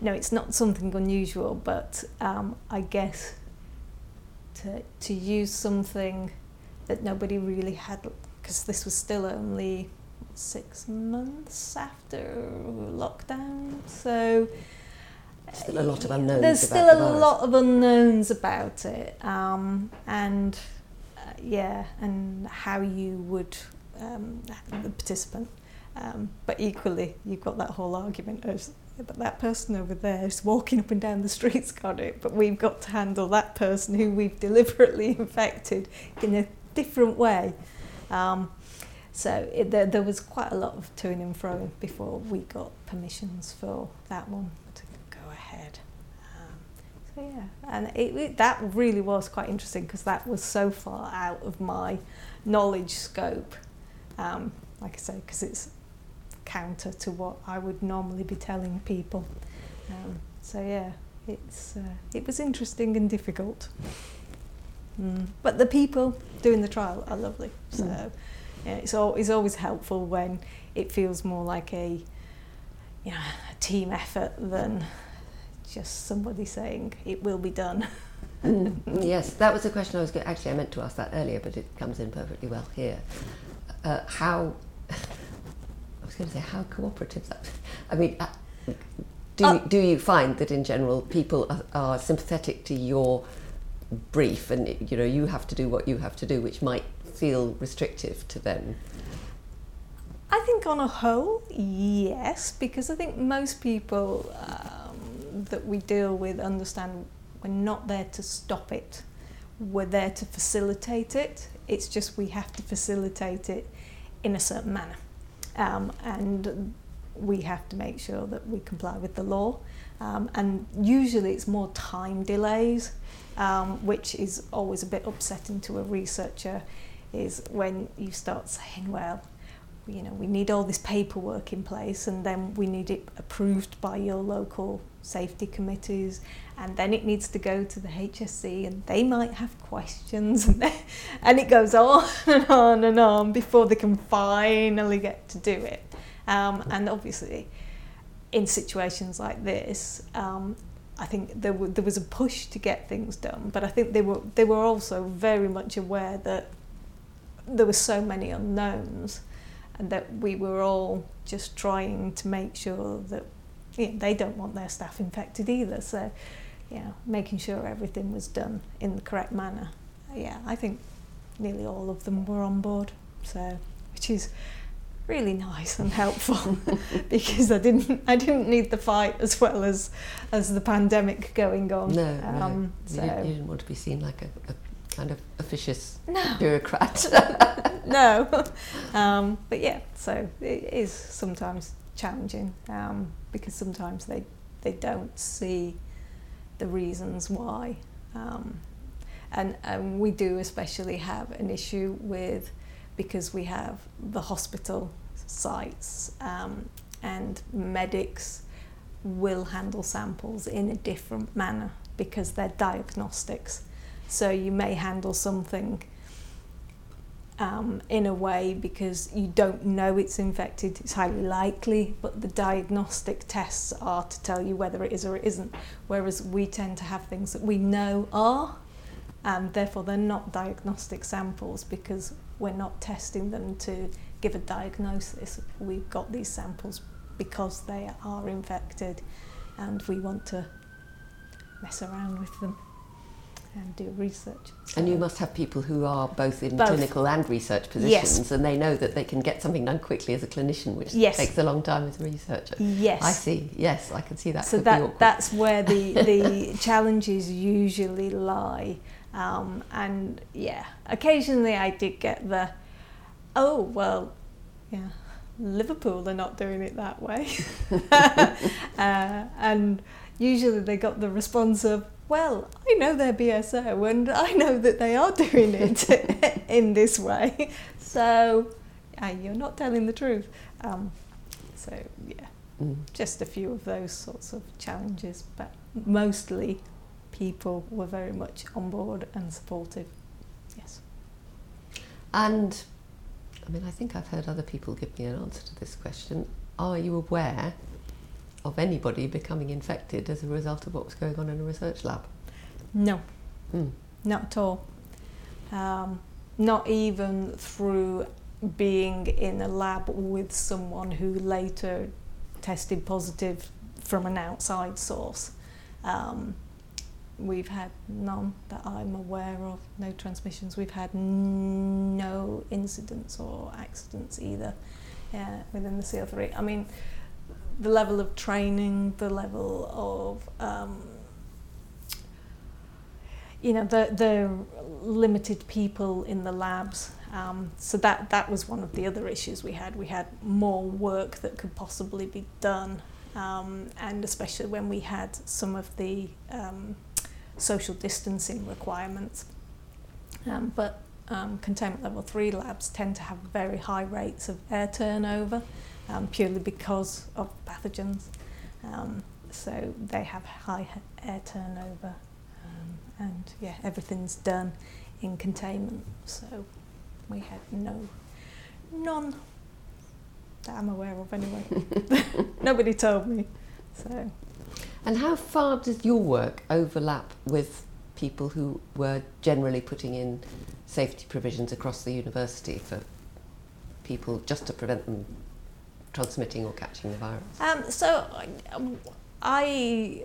[0.00, 3.34] no, it's not something unusual, but um, I guess
[4.62, 6.30] to, to use something
[6.86, 8.08] that nobody really had,
[8.40, 9.90] because this was still only
[10.34, 13.80] six months after lockdown.
[13.86, 14.48] So,
[15.52, 16.40] still a lot of unknowns.
[16.40, 20.58] There's still a the lot of unknowns about it, um, and
[21.16, 23.56] uh, yeah, and how you would
[24.00, 24.42] um,
[24.82, 25.48] the participant
[25.96, 28.68] Um, but equally, you've got that whole argument of
[29.06, 32.32] but that person over there is walking up and down the streets got it, but
[32.32, 35.88] we've got to handle that person who we've deliberately infected
[36.22, 37.54] in a different way.
[38.10, 38.50] Um,
[39.12, 42.70] so it, there, there was quite a lot of to and fro before we got
[42.86, 45.78] permissions for that one to go ahead.
[46.36, 46.54] Um,
[47.14, 51.10] so yeah, and it, it, that really was quite interesting because that was so far
[51.12, 51.98] out of my
[52.44, 53.54] knowledge scope.
[54.16, 55.70] Um, like I say, because it's
[56.50, 59.24] counter to what I would normally be telling people.
[59.88, 60.92] Um, so yeah,
[61.28, 63.68] it's uh, it was interesting and difficult.
[65.00, 65.28] Mm.
[65.42, 67.50] But the people doing the trial are lovely.
[67.70, 68.10] So mm.
[68.66, 70.40] yeah, it's, al- it's always helpful when
[70.74, 72.00] it feels more like a
[73.04, 74.84] you know a team effort than
[75.72, 77.86] just somebody saying it will be done.
[78.44, 81.10] mm, yes, that was a question I was go- actually I meant to ask that
[81.12, 82.98] earlier, but it comes in perfectly well here.
[83.84, 84.52] Uh, how
[86.20, 87.50] going to say how cooperative that.
[87.90, 88.26] I mean, uh,
[89.36, 93.24] do uh, do you find that in general people are, are, sympathetic to your
[94.12, 96.84] brief, and you know you have to do what you have to do, which might
[97.14, 98.76] feel restrictive to them?
[100.30, 106.14] I think on a whole, yes, because I think most people um, that we deal
[106.14, 107.06] with understand
[107.42, 109.02] we're not there to stop it.
[109.58, 111.48] We're there to facilitate it.
[111.66, 113.66] It's just we have to facilitate it
[114.22, 114.96] in a certain manner
[115.60, 116.74] um, and
[117.14, 119.58] we have to make sure that we comply with the law.
[120.00, 122.92] Um, and usually it's more time delays,
[123.36, 126.62] um, which is always a bit upsetting to a researcher,
[127.12, 129.22] is when you start saying, well,
[129.86, 133.78] you know, we need all this paperwork in place and then we need it approved
[133.80, 136.20] by your local safety committees
[136.58, 140.62] and then it needs to go to the HSC and they might have questions and,
[140.62, 140.74] they,
[141.22, 145.52] and it goes on and on and on before they can finally get to do
[145.52, 145.82] it.
[146.28, 147.48] Um, and obviously,
[148.30, 150.54] in situations like this, um,
[150.98, 153.94] I think there, w- there was a push to get things done, but I think
[153.94, 156.50] they were they were also very much aware that
[157.48, 159.22] there were so many unknowns,
[159.78, 163.24] and that we were all just trying to make sure that
[163.76, 165.80] they don't want their staff infected either.
[165.80, 166.10] So
[166.70, 169.70] yeah, making sure everything was done in the correct manner.
[170.14, 170.80] Yeah, I think
[171.38, 173.58] nearly all of them were on board, so
[173.92, 174.30] which is
[175.06, 176.56] really nice and helpful
[177.08, 179.90] because I didn't I didn't need the fight as well as
[180.30, 181.92] as the pandemic going on.
[181.92, 182.70] No, um, no.
[182.86, 182.94] So.
[182.94, 184.54] You, didn't, you, didn't, want to be seen like a, a
[184.94, 186.22] kind of officious no.
[186.38, 187.06] bureaucrat.
[187.86, 188.44] no,
[188.94, 194.24] um, but yeah, so it is sometimes challenging um, because sometimes they
[194.62, 195.76] they don't see
[196.58, 197.76] the reasons why.
[198.14, 198.60] Um,
[199.32, 202.50] and, and we do especially have an issue with
[202.96, 206.68] because we have the hospital sites um,
[207.02, 208.42] and medics
[209.04, 213.62] will handle samples in a different manner because they're diagnostics.
[214.08, 215.82] So you may handle something
[217.40, 222.28] um, in a way because you don't know it's infected, it's highly likely, but the
[222.28, 225.54] diagnostic tests are to tell you whether it is or it isn't.
[225.86, 228.56] Whereas we tend to have things that we know are,
[229.24, 235.40] and therefore they're not diagnostic samples because we're not testing them to give a diagnosis.
[235.58, 236.82] We've got these samples
[237.16, 239.00] because they are infected
[239.56, 240.44] and we want to
[241.62, 242.56] mess around with them
[243.54, 244.52] and do research.
[244.64, 246.68] So and you must have people who are both in both.
[246.68, 248.30] clinical and research positions, yes.
[248.30, 251.16] and they know that they can get something done quickly as a clinician, which yes.
[251.16, 252.54] takes a long time as a researcher.
[252.58, 253.50] Yes, I see.
[253.56, 254.44] Yes, I can see that.
[254.44, 258.78] So that that's where the the challenges usually lie,
[259.12, 262.50] um, and yeah, occasionally I did get the,
[263.34, 264.12] oh well,
[264.70, 264.88] yeah.
[265.42, 267.26] Liverpool are not doing it that way.
[267.90, 269.82] uh, and
[270.18, 274.80] usually they got the response of, well, I know they're BSO and I know that
[274.80, 275.88] they are doing it
[276.48, 277.50] in this way.
[277.78, 278.52] So
[279.00, 280.26] uh, you're not telling the truth.
[280.62, 280.90] Um,
[281.54, 281.72] so,
[282.06, 282.26] yeah,
[282.60, 282.76] mm.
[282.92, 285.54] just a few of those sorts of challenges, but
[285.86, 286.58] mostly
[287.12, 289.86] people were very much on board and supportive.
[290.58, 290.80] Yes.
[292.12, 292.60] And
[293.46, 296.26] I mean, I think I've heard other people give me an answer to this question.
[296.58, 297.54] Are you aware
[298.44, 301.84] of anybody becoming infected as a result of what was going on in a research
[301.84, 302.04] lab?
[302.72, 303.00] No,
[303.54, 303.70] mm.
[304.04, 304.66] not at all.
[305.52, 306.00] Um,
[306.38, 308.06] not even through
[308.56, 311.90] being in a lab with someone who later
[312.40, 313.50] tested positive
[313.80, 315.32] from an outside source.
[315.84, 316.34] Um,
[317.18, 320.56] we've had none that I'm aware of, no transmissions.
[320.56, 324.54] We've had no incidents or accidents either
[325.12, 326.38] yeah, within the CL3.
[326.38, 326.66] I mean,
[327.60, 330.82] the level of training, the level of um,
[333.42, 334.30] you know the the
[334.82, 336.92] limited people in the labs.
[337.12, 339.76] Um, so that that was one of the other issues we had.
[339.76, 342.82] We had more work that could possibly be done,
[343.14, 346.76] um, and especially when we had some of the um,
[347.36, 349.26] social distancing requirements.
[350.26, 354.68] Um, but um, containment level three labs tend to have very high rates of air
[354.68, 355.42] turnover,
[355.90, 358.04] um, purely because of pathogens.
[358.64, 360.66] Um, so they have high
[361.04, 361.94] air turnover
[363.00, 364.52] and yeah, everything's done
[365.00, 365.84] in containment.
[366.04, 366.44] So
[367.08, 367.88] we had no,
[368.70, 369.14] none
[370.44, 371.44] that I'm aware of anyway.
[372.42, 373.26] Nobody told me.
[373.74, 374.10] So.
[374.84, 377.64] And how far does your work overlap with
[377.96, 380.20] people who were generally putting in
[380.66, 382.80] safety provisions across the university for
[383.84, 385.04] people just to prevent them
[385.92, 387.40] transmitting or catching the virus?
[387.40, 388.06] Um, so
[389.22, 390.02] I,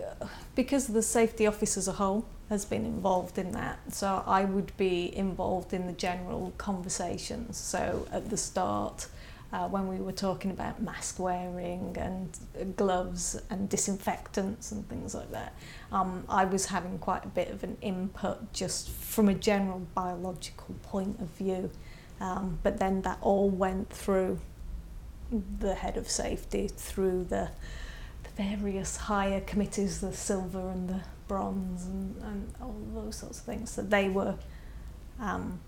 [0.56, 4.76] because the safety office as a whole has been involved in that, so I would
[4.78, 7.58] be involved in the general conversations.
[7.58, 9.08] So at the start,
[9.54, 15.32] uh, when we were talking about mask wearing and gloves and disinfectants and things like
[15.32, 15.54] that,
[15.92, 20.76] um, I was having quite a bit of an input just from a general biological
[20.84, 21.72] point of view.
[22.20, 24.40] Um, but then that all went through
[25.60, 27.50] the head of safety, through the
[28.38, 33.72] various higher committees, the silver and the bronze and, and all those sorts of things.
[33.72, 34.36] So they were,
[35.20, 35.60] um,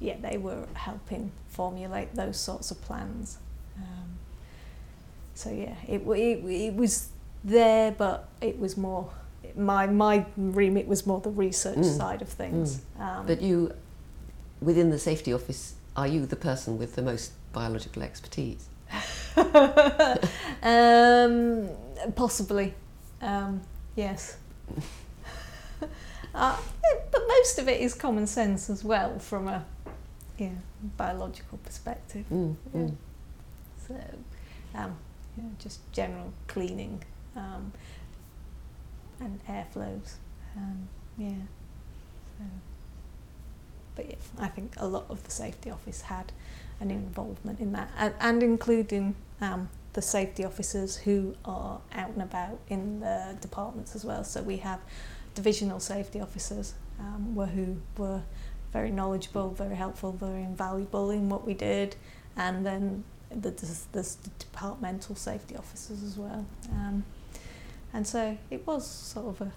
[0.00, 3.38] yeah, they were helping formulate those sorts of plans.
[3.76, 4.18] Um,
[5.34, 7.10] so yeah, it, it, it was
[7.44, 9.10] there, but it was more,
[9.54, 11.96] my, my remit was more the research mm.
[11.96, 12.80] side of things.
[12.98, 13.02] Mm.
[13.02, 13.74] Um, but you,
[14.60, 18.68] within the safety office, are you the person with the most biological expertise?
[20.62, 21.68] um,
[22.14, 22.74] possibly,
[23.20, 23.60] um,
[23.96, 24.36] yes.
[26.34, 26.56] uh,
[27.12, 29.64] but most of it is common sense as well from a
[30.38, 30.50] yeah,
[30.96, 32.24] biological perspective.
[32.32, 32.80] Mm, yeah.
[32.80, 32.94] mm.
[33.86, 33.94] So,
[34.74, 34.96] um,
[35.36, 37.02] yeah, just general cleaning
[37.36, 37.72] um,
[39.20, 40.14] and airflows.
[40.56, 41.30] Um, yeah.
[42.38, 42.44] So,
[43.96, 46.32] but yeah, I think a lot of the safety office had
[46.80, 52.22] an involvement in that, and, and including um, the safety officers who are out and
[52.22, 54.24] about in the departments as well.
[54.24, 54.80] So we have
[55.34, 58.22] divisional safety officers um, were who were
[58.72, 61.96] very knowledgeable, very helpful, very invaluable in what we did,
[62.36, 66.44] and then the, the, the departmental safety officers as well.
[66.70, 67.04] Um,
[67.92, 69.52] and so it was sort of a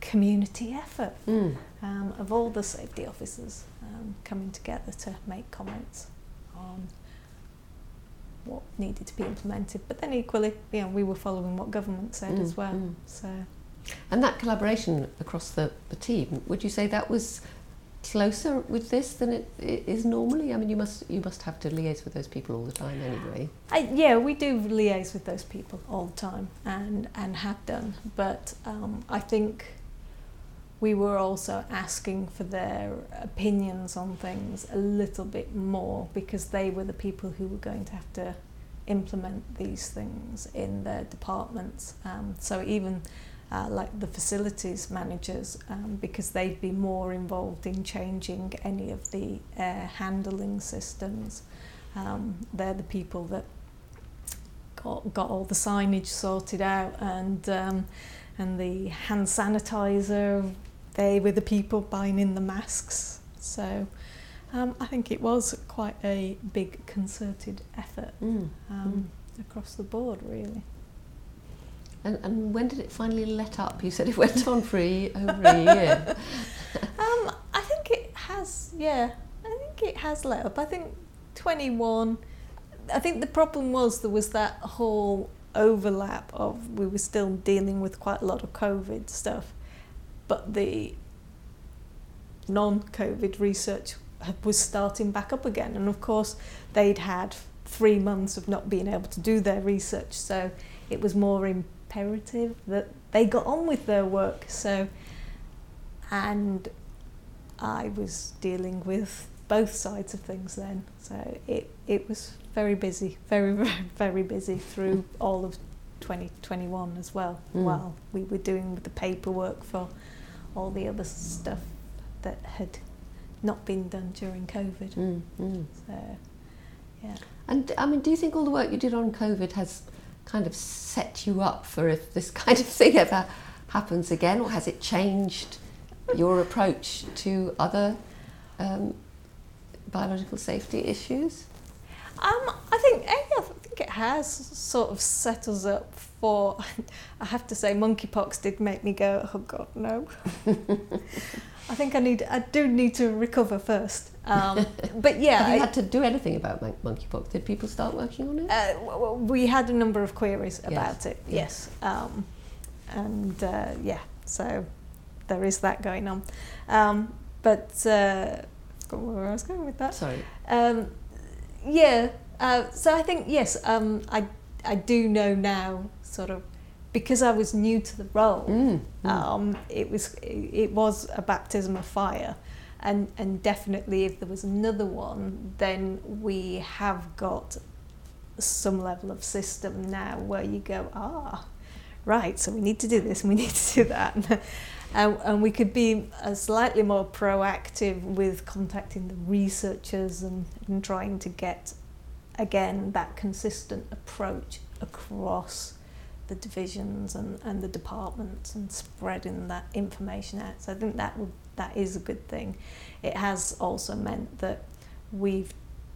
[0.00, 1.56] community effort mm.
[1.82, 6.08] um, of all the safety officers um, coming together to make comments
[6.56, 6.88] on
[8.44, 9.80] what needed to be implemented.
[9.88, 12.72] But then equally, you know, we were following what government said mm, as well.
[12.72, 12.94] Mm.
[13.06, 13.28] So,
[14.10, 17.40] and that collaboration across the, the team, would you say that was
[18.02, 20.54] closer with this than it, it is normally?
[20.54, 23.00] I mean, you must you must have to liaise with those people all the time
[23.00, 23.48] anyway.
[23.70, 27.94] I, yeah, we do liaise with those people all the time, and and have done.
[28.16, 29.66] But um, I think
[30.80, 36.70] we were also asking for their opinions on things a little bit more because they
[36.70, 38.34] were the people who were going to have to
[38.86, 41.94] implement these things in their departments.
[42.04, 43.02] Um, so even
[43.50, 49.10] uh, like the facilities managers, um, because they'd be more involved in changing any of
[49.10, 51.42] the air handling systems.
[51.96, 53.44] Um, they're the people that
[54.76, 57.86] got, got all the signage sorted out and um,
[58.38, 60.54] and the hand sanitizer
[60.98, 63.20] they were the people buying in the masks.
[63.38, 63.86] So
[64.52, 68.48] um, I think it was quite a big concerted effort mm.
[68.68, 69.08] Um,
[69.38, 69.40] mm.
[69.40, 70.62] across the board, really.
[72.02, 73.84] And, and when did it finally let up?
[73.84, 76.04] You said it went on for a, over a year.
[76.98, 79.12] um, I think it has, yeah.
[79.44, 80.58] I think it has let up.
[80.58, 80.86] I think
[81.36, 82.18] 21.
[82.92, 87.80] I think the problem was there was that whole overlap of we were still dealing
[87.80, 89.52] with quite a lot of COVID stuff
[90.28, 90.94] but the
[92.48, 93.94] non-COVID research
[94.44, 95.76] was starting back up again.
[95.76, 96.36] And of course,
[96.72, 100.50] they'd had three months of not being able to do their research, so
[100.90, 104.44] it was more imperative that they got on with their work.
[104.48, 104.88] So,
[106.10, 106.68] and
[107.58, 110.84] I was dealing with both sides of things then.
[110.98, 115.58] So it, it was very busy, very, very, very busy through all of
[116.00, 117.62] 2021 as well, mm.
[117.62, 119.88] while we were doing the paperwork for
[120.54, 121.60] all the other stuff
[122.22, 122.78] that had
[123.42, 124.94] not been done during COVID.
[124.94, 125.64] Mm, mm.
[125.86, 126.18] So,
[127.02, 127.16] yeah.
[127.46, 129.82] And I mean, do you think all the work you did on COVID has
[130.24, 133.26] kind of set you up for if this kind of thing ever
[133.68, 135.58] happens again, or has it changed
[136.16, 137.96] your approach to other
[138.58, 138.94] um,
[139.90, 141.44] biological safety issues?
[142.18, 143.42] Um, I think I
[143.78, 146.58] think it has sort of set us up for.
[147.20, 150.06] I have to say, monkeypox did make me go, oh God, no.
[151.70, 152.22] I think I need.
[152.30, 154.10] I do need to recover first.
[154.24, 154.66] Um,
[154.96, 157.30] but yeah, Have you I- had to do anything about mon- monkeypox?
[157.30, 158.50] Did people start working on it?
[158.50, 161.70] Uh, we had a number of queries Yes, about it, yes.
[161.82, 162.24] Um,
[162.90, 164.64] and uh, yeah, so
[165.28, 166.22] there is that going on.
[166.68, 167.12] Um,
[167.42, 168.42] but uh,
[168.90, 169.94] where I was going with that.
[169.94, 170.24] Sorry.
[170.48, 170.86] Um,
[171.66, 172.10] yeah,
[172.40, 174.26] uh, so I think, yes, um, I,
[174.64, 176.42] I do know now, sort of,
[176.92, 179.10] because I was new to the role, Mm, mm.
[179.10, 182.34] um, it was it was a baptism of fire,
[182.80, 187.58] and and definitely if there was another one, then we have got
[188.38, 191.44] some level of system now where you go ah,
[192.04, 194.40] right, so we need to do this and we need to do that,
[194.94, 200.82] and, and we could be uh, slightly more proactive with contacting the researchers and, and
[200.82, 201.74] trying to get
[202.38, 205.74] again that consistent approach across
[206.28, 210.60] the divisions and, and the departments and spreading that information out.
[210.62, 212.56] So I think that would, that is a good thing.
[213.02, 214.64] It has also meant that
[215.10, 215.52] we've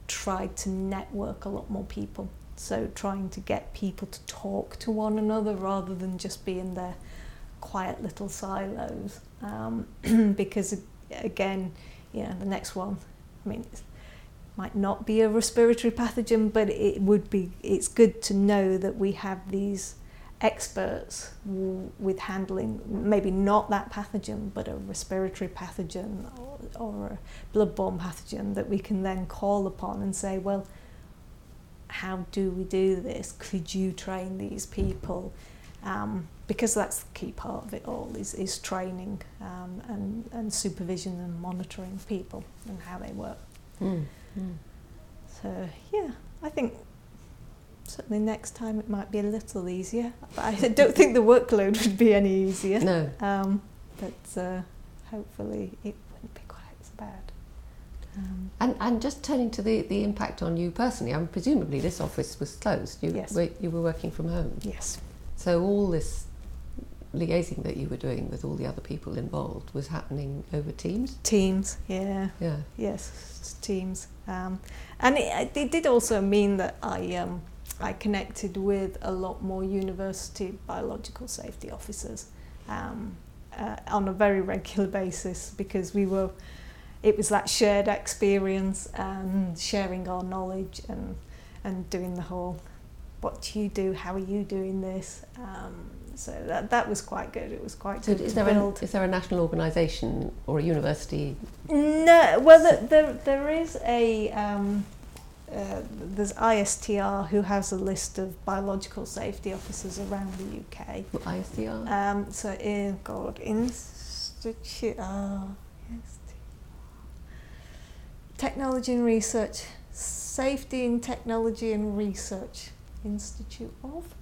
[0.08, 2.28] tried to network a lot more people.
[2.56, 6.74] So trying to get people to talk to one another rather than just be in
[6.74, 6.94] their
[7.60, 9.20] quiet little silos.
[9.42, 9.86] Um,
[10.36, 10.80] because
[11.10, 11.72] again,
[12.12, 12.96] you know, the next one,
[13.44, 13.66] I mean,
[14.56, 17.52] might not be a respiratory pathogen, but it would be.
[17.62, 19.96] It's good to know that we have these
[20.40, 27.96] experts with handling maybe not that pathogen but a respiratory pathogen or, or a bloodborne
[27.96, 30.66] pathogen that we can then call upon and say well
[31.92, 33.34] how do we do this?
[33.38, 35.32] Could you train these people?
[35.84, 40.52] Um, because that's the key part of it all is, is training um, and, and
[40.52, 43.38] supervision and monitoring people and how they work.
[43.80, 44.04] Mm,
[44.38, 44.54] mm.
[45.42, 46.10] so yeah
[46.42, 46.74] I think
[47.84, 50.12] certainly next time it might be a little easier.
[50.34, 52.80] But I don't think the workload would be any easier.
[52.80, 53.10] No.
[53.20, 53.60] Um,
[54.00, 54.62] but uh,
[55.10, 57.32] hopefully it wouldn't be quite as bad.
[58.16, 61.80] Um, And, and just turning to the, the impact on you personally, I mean, presumably
[61.80, 63.02] this office was closed.
[63.02, 63.34] You, Yes.
[63.34, 64.58] were, you were working from home.
[64.62, 64.98] yes.
[65.36, 66.26] So all this
[67.14, 71.16] liaising that you were doing with all the other people involved was happening over Teams?
[71.22, 72.56] Teams, yeah, Yeah.
[72.76, 74.06] yes, teams.
[74.26, 74.60] Um,
[75.00, 77.42] and it, it did also mean that I, um,
[77.80, 82.26] I connected with a lot more university biological safety officers
[82.68, 83.16] um,
[83.56, 86.30] uh, on a very regular basis because we were,
[87.02, 91.16] it was that shared experience and sharing our knowledge and,
[91.64, 92.58] and doing the whole,
[93.20, 95.24] what do you do, how are you doing this?
[95.36, 97.52] Um, so that, that was quite good.
[97.52, 98.80] It was quite So good is there, build.
[98.80, 101.36] a, is there a national organisation or a university?
[101.68, 104.84] No, well, the, there there is a um,
[105.52, 105.82] uh,
[106.14, 111.04] there's ISTR who has a list of biological safety officers around the UK.
[111.24, 111.88] ISDR?
[111.90, 115.48] Um, so in God Institute, oh,
[115.92, 116.34] ISTR.
[118.38, 122.70] Technology and Research, Safety in Technology and Research
[123.04, 124.14] Institute of,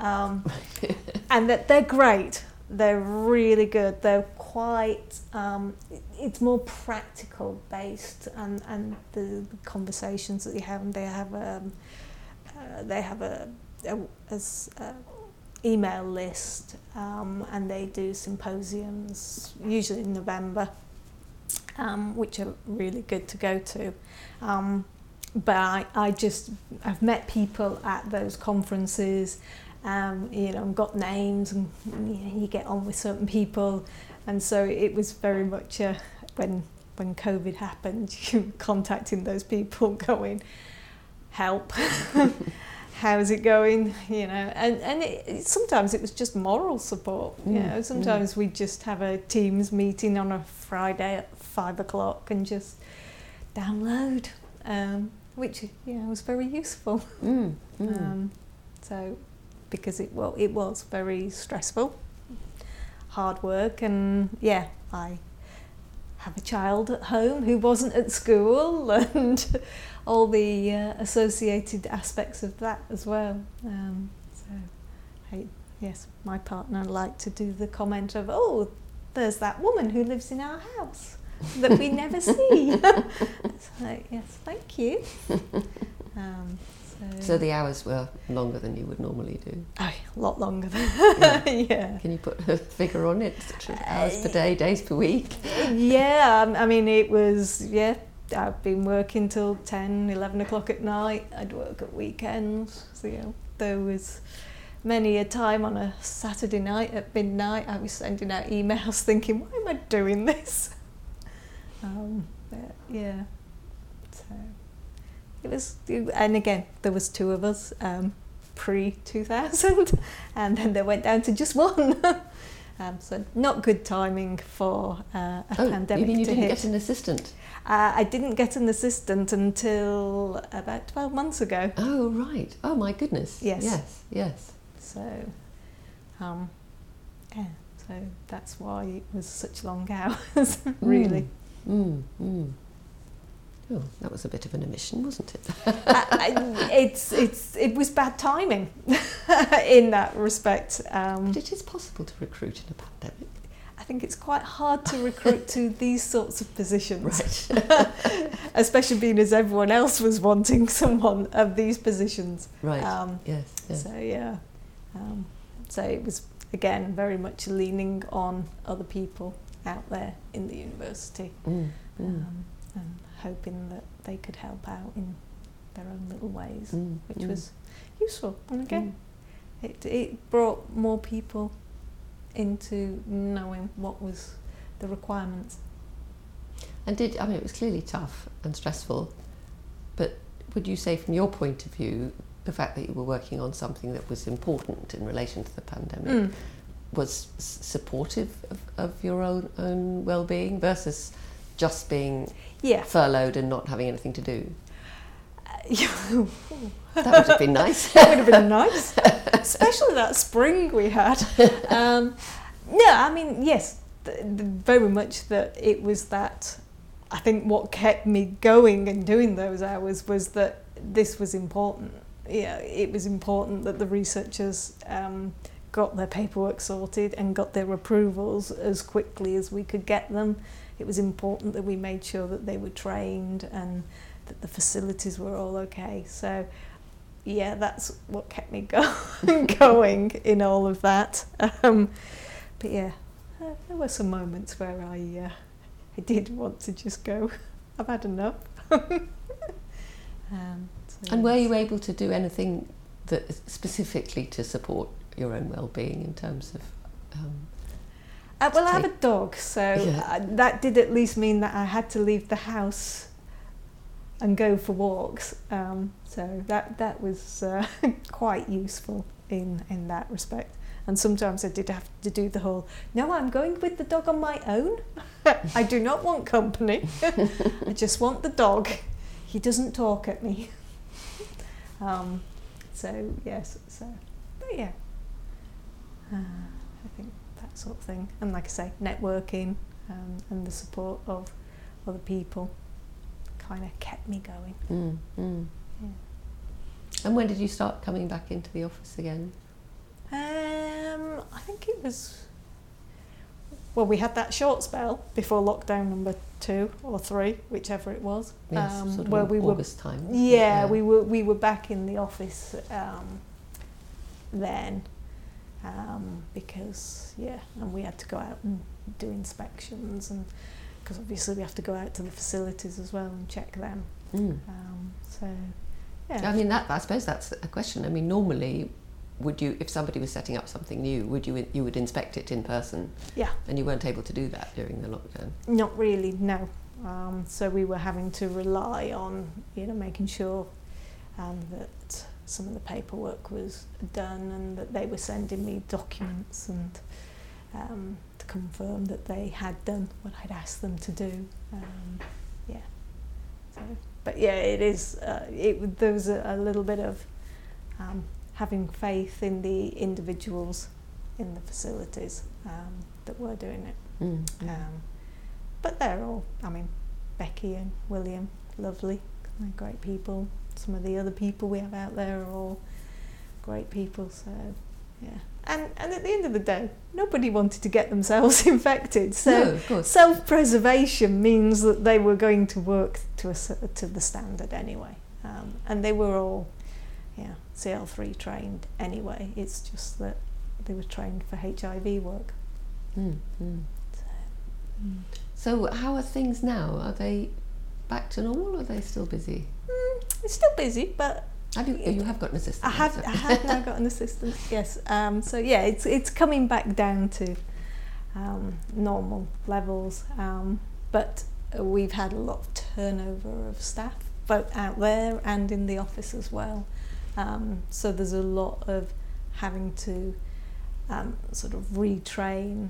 [0.00, 0.44] um,
[1.30, 2.44] and that they're great.
[2.68, 4.00] They're really good.
[4.02, 5.18] They're quite.
[5.32, 5.74] Um,
[6.18, 10.92] it's more practical based, and and the, conversations that you have.
[10.92, 11.72] They have um,
[12.56, 13.48] uh, they have a,
[13.86, 13.96] a,
[14.30, 14.40] a
[14.78, 14.94] a
[15.64, 20.68] email list, um, and they do symposiums usually in November,
[21.76, 23.92] um, which are really good to go to.
[24.40, 24.84] Um,
[25.34, 26.50] but I, I just
[26.84, 29.38] I've met people at those conferences
[29.84, 33.84] um, you know, got names and you, know, you get on with certain people.
[34.26, 35.94] And so it was very much uh,
[36.36, 36.62] when,
[36.96, 40.42] when COVID happened, you contacting those people going,
[41.30, 41.72] help,
[43.00, 47.52] how's it going, you know, and, and it, sometimes it was just moral support, you
[47.52, 52.30] Mm, know, sometimes we'd just have a Teams meeting on a Friday at five o'clock
[52.30, 52.76] and just
[53.54, 54.28] download,
[54.66, 57.02] um, which, you know, was very useful.
[57.24, 57.96] Mm, mm.
[57.98, 58.30] Um,
[58.82, 59.16] so,
[59.70, 61.98] because it well, it was very stressful,
[63.10, 65.18] hard work, and yeah, I
[66.18, 69.60] have a child at home who wasn't at school, and
[70.06, 73.40] all the uh, associated aspects of that as well.
[73.64, 74.54] Um, so,
[75.32, 75.46] I,
[75.80, 78.70] yes, my partner liked to do the comment of, "Oh,
[79.14, 81.16] there's that woman who lives in our house."
[81.60, 82.36] That we never see.
[83.44, 85.02] it's like, yes, thank you.
[86.14, 86.58] Um,
[87.00, 89.64] so, So the hours were longer than you would normally do.
[89.80, 90.88] oh, a lot longer than
[91.18, 91.48] Yeah.
[91.70, 91.98] yeah.
[91.98, 93.36] Can you put a figure on it?
[93.86, 95.34] Hours per day, days per week?
[95.72, 97.94] yeah, um, I mean, it was, yeah,
[98.36, 101.26] I've been working till 10, 11 o'clock at night.
[101.36, 102.86] I'd work at weekends.
[102.92, 104.20] So, you know, there was
[104.84, 109.40] many a time on a Saturday night at midnight, I was sending out emails thinking,
[109.40, 110.70] why am I doing this?
[111.82, 113.22] Um, but, yeah,
[115.42, 115.76] it was,
[116.14, 118.12] and again, there was two of us um,
[118.54, 119.98] pre 2000,
[120.36, 122.00] and then they went down to just one.
[122.78, 126.48] um, so not good timing for uh, a Oh, pandemic you mean you didn't hit.
[126.48, 127.32] get an assistant?
[127.66, 131.70] Uh, I didn't get an assistant until about 12 months ago.
[131.76, 132.54] Oh, right.
[132.64, 133.42] Oh, my goodness.
[133.42, 133.62] Yes.
[133.62, 134.52] Yes, yes.
[134.78, 135.30] So,
[136.20, 136.48] um,
[137.36, 137.44] yeah,
[137.86, 137.94] so
[138.28, 141.28] that's why it was such long hours, really.
[141.68, 142.50] Mm, mm.
[143.72, 145.40] Oh, that was a bit of an omission, wasn't it?
[145.66, 146.32] I,
[146.72, 148.68] it's, it's, it was bad timing
[149.66, 150.80] in that respect.
[150.90, 153.28] Um, But it is possible to recruit in a pandemic.
[153.78, 158.30] I think it's quite hard to recruit to these sorts of positions, Right.
[158.54, 162.48] especially being as everyone else was wanting someone of these positions.
[162.62, 162.82] right.
[162.82, 163.82] Um, yes, yes.
[163.84, 164.36] So yeah,
[164.94, 165.26] um,
[165.68, 171.30] so it was again very much leaning on other people out there in the university
[171.46, 171.68] Mm,
[172.00, 172.44] mm, um,
[172.74, 175.14] and hoping that they could help out in
[175.74, 177.52] their own little ways, mm, which mm, was
[178.00, 178.36] useful.
[178.50, 178.94] And again,
[179.62, 179.70] mm.
[179.70, 181.52] it it brought more people
[182.34, 184.34] into knowing what was
[184.78, 185.58] the requirements.
[186.86, 189.12] And did I mean it was clearly tough and stressful,
[189.96, 190.18] but
[190.54, 192.12] would you say from your point of view
[192.44, 195.60] the fact that you were working on something that was important in relation to the
[195.60, 196.32] pandemic Mm.
[196.92, 201.12] was s- supportive of, of your own own well-being versus
[201.60, 202.32] just being
[202.62, 202.82] Yeah.
[202.82, 204.50] furloughed and not having anything to do?
[205.70, 206.26] that
[206.94, 207.92] would have been nice.
[207.92, 208.96] That would have been nice,
[209.34, 211.22] especially that spring we had.
[211.68, 212.16] Um,
[212.70, 216.58] no, I mean, yes, th- th- very much that it was that.
[217.12, 220.62] I think what kept me going and doing those hours was that
[220.94, 221.92] this was important.
[222.28, 225.34] Yeah, it was important that the researchers um,
[225.72, 230.36] got their paperwork sorted and got their approvals as quickly as we could get them.
[230.78, 233.84] It was important that we made sure that they were trained and
[234.26, 236.04] that the facilities were all okay.
[236.06, 236.46] So,
[237.24, 238.94] yeah, that's what kept me go-
[239.58, 241.24] going in all of that.
[241.62, 241.90] Um,
[242.58, 242.92] but yeah,
[243.40, 245.30] uh, there were some moments where I, uh,
[245.96, 247.30] I did want to just go.
[247.78, 248.36] I've had enough.
[248.70, 249.08] um,
[250.88, 252.68] so And were you able to do anything
[253.06, 256.62] that specifically to support your own well-being in terms of?
[257.14, 257.46] Um,
[258.40, 260.02] Uh, well, I have a dog, so Yeah.
[260.06, 263.08] uh, that did at least mean that I had to leave the house
[264.20, 265.36] and go for walks.
[265.50, 267.66] Um, so that that was uh,
[268.12, 270.56] quite useful in in that respect.
[270.86, 272.66] And sometimes I did have to do the whole.
[272.94, 274.78] No, I'm going with the dog on my own.
[275.54, 276.88] I do not want company.
[277.66, 278.68] I just want the dog.
[279.26, 280.48] He doesn't talk at me.
[281.80, 282.22] Um,
[282.74, 283.86] so yes, so
[284.40, 284.72] but yeah,
[286.12, 288.08] uh, I think that sort of thing.
[288.20, 289.56] And like I say, networking
[289.88, 291.30] um, and the support of
[291.86, 292.50] other people
[293.38, 294.54] kind of kept me going.
[294.70, 295.46] mm, mm.
[295.82, 295.88] Yeah.
[297.04, 299.32] And when did you start coming back into the office again?
[300.12, 302.26] Um, I think it was.
[303.74, 308.32] Well, we had that short spell before lockdown number two or three, whichever it was.
[308.50, 310.08] Yes, um, sort of where we were August time.
[310.08, 310.26] wasn't?
[310.26, 313.20] Yeah, we were we were back in the office um,
[314.32, 314.82] then
[315.64, 318.60] um, because yeah, and we had to go out and
[318.98, 320.24] do inspections and
[320.82, 323.84] because obviously we have to go out to the facilities as well and check them.
[324.14, 324.38] Mm.
[324.48, 325.28] Um, so
[326.08, 327.84] yeah, I mean, that I suppose that's a question.
[327.84, 328.70] I mean, normally,
[329.20, 332.32] would you, if somebody was setting up something new, would you you would inspect it
[332.32, 335.30] in person, yeah, and you weren't able to do that during the lockdown?
[335.46, 336.48] not really no.
[336.84, 340.46] Um, so we were having to rely on you know making sure
[341.18, 346.48] um, that some of the paperwork was done and that they were sending me documents
[346.48, 346.78] and
[347.54, 351.28] um, to confirm that they had done what I'd asked them to do.
[351.52, 351.98] Um,
[352.48, 352.56] yeah.
[353.54, 353.60] So,
[354.04, 354.96] but yeah, it is.
[354.96, 357.04] Uh, it there was a, a little bit of
[357.80, 358.04] um,
[358.34, 360.68] having faith in the individuals
[361.18, 362.74] in the facilities um,
[363.04, 364.04] that were doing it.
[364.04, 364.48] Mm.
[364.48, 364.82] Um,
[365.62, 366.68] but they're all, I mean,
[367.18, 369.00] Becky and William, lovely,
[369.56, 370.28] great people.
[370.60, 372.60] Some of the other people we have out there are all
[373.40, 374.10] great people.
[374.10, 374.30] So,
[375.00, 375.08] yeah.
[375.44, 379.14] And, and at the end of the day, nobody wanted to get themselves infected.
[379.14, 384.52] So, no, self-preservation means that they were going to work to a, to the standard
[384.52, 384.96] anyway.
[385.24, 386.46] Um, and they were all
[387.16, 389.30] yeah, CL3 trained anyway.
[389.36, 390.18] It's just that
[390.66, 392.34] they were trained for HIV work.
[392.98, 393.62] Mm, mm.
[393.94, 394.04] So,
[394.84, 394.98] mm.
[395.34, 396.76] so, how are things now?
[396.76, 397.30] Are they
[397.90, 399.46] back to normal or are they still busy?
[399.68, 402.72] Mm, it's still busy, but have you, you have got an assistant.
[402.72, 402.96] I have.
[403.04, 404.36] I have now got an assistant.
[404.50, 404.78] Yes.
[404.86, 407.36] Um, so yeah, it's it's coming back down to
[408.14, 410.60] um, normal levels, um,
[410.92, 411.24] but
[411.58, 416.14] we've had a lot of turnover of staff, both out there and in the office
[416.14, 416.66] as well.
[417.16, 418.94] Um, so there's a lot of
[419.32, 420.14] having to
[420.88, 422.68] um, sort of retrain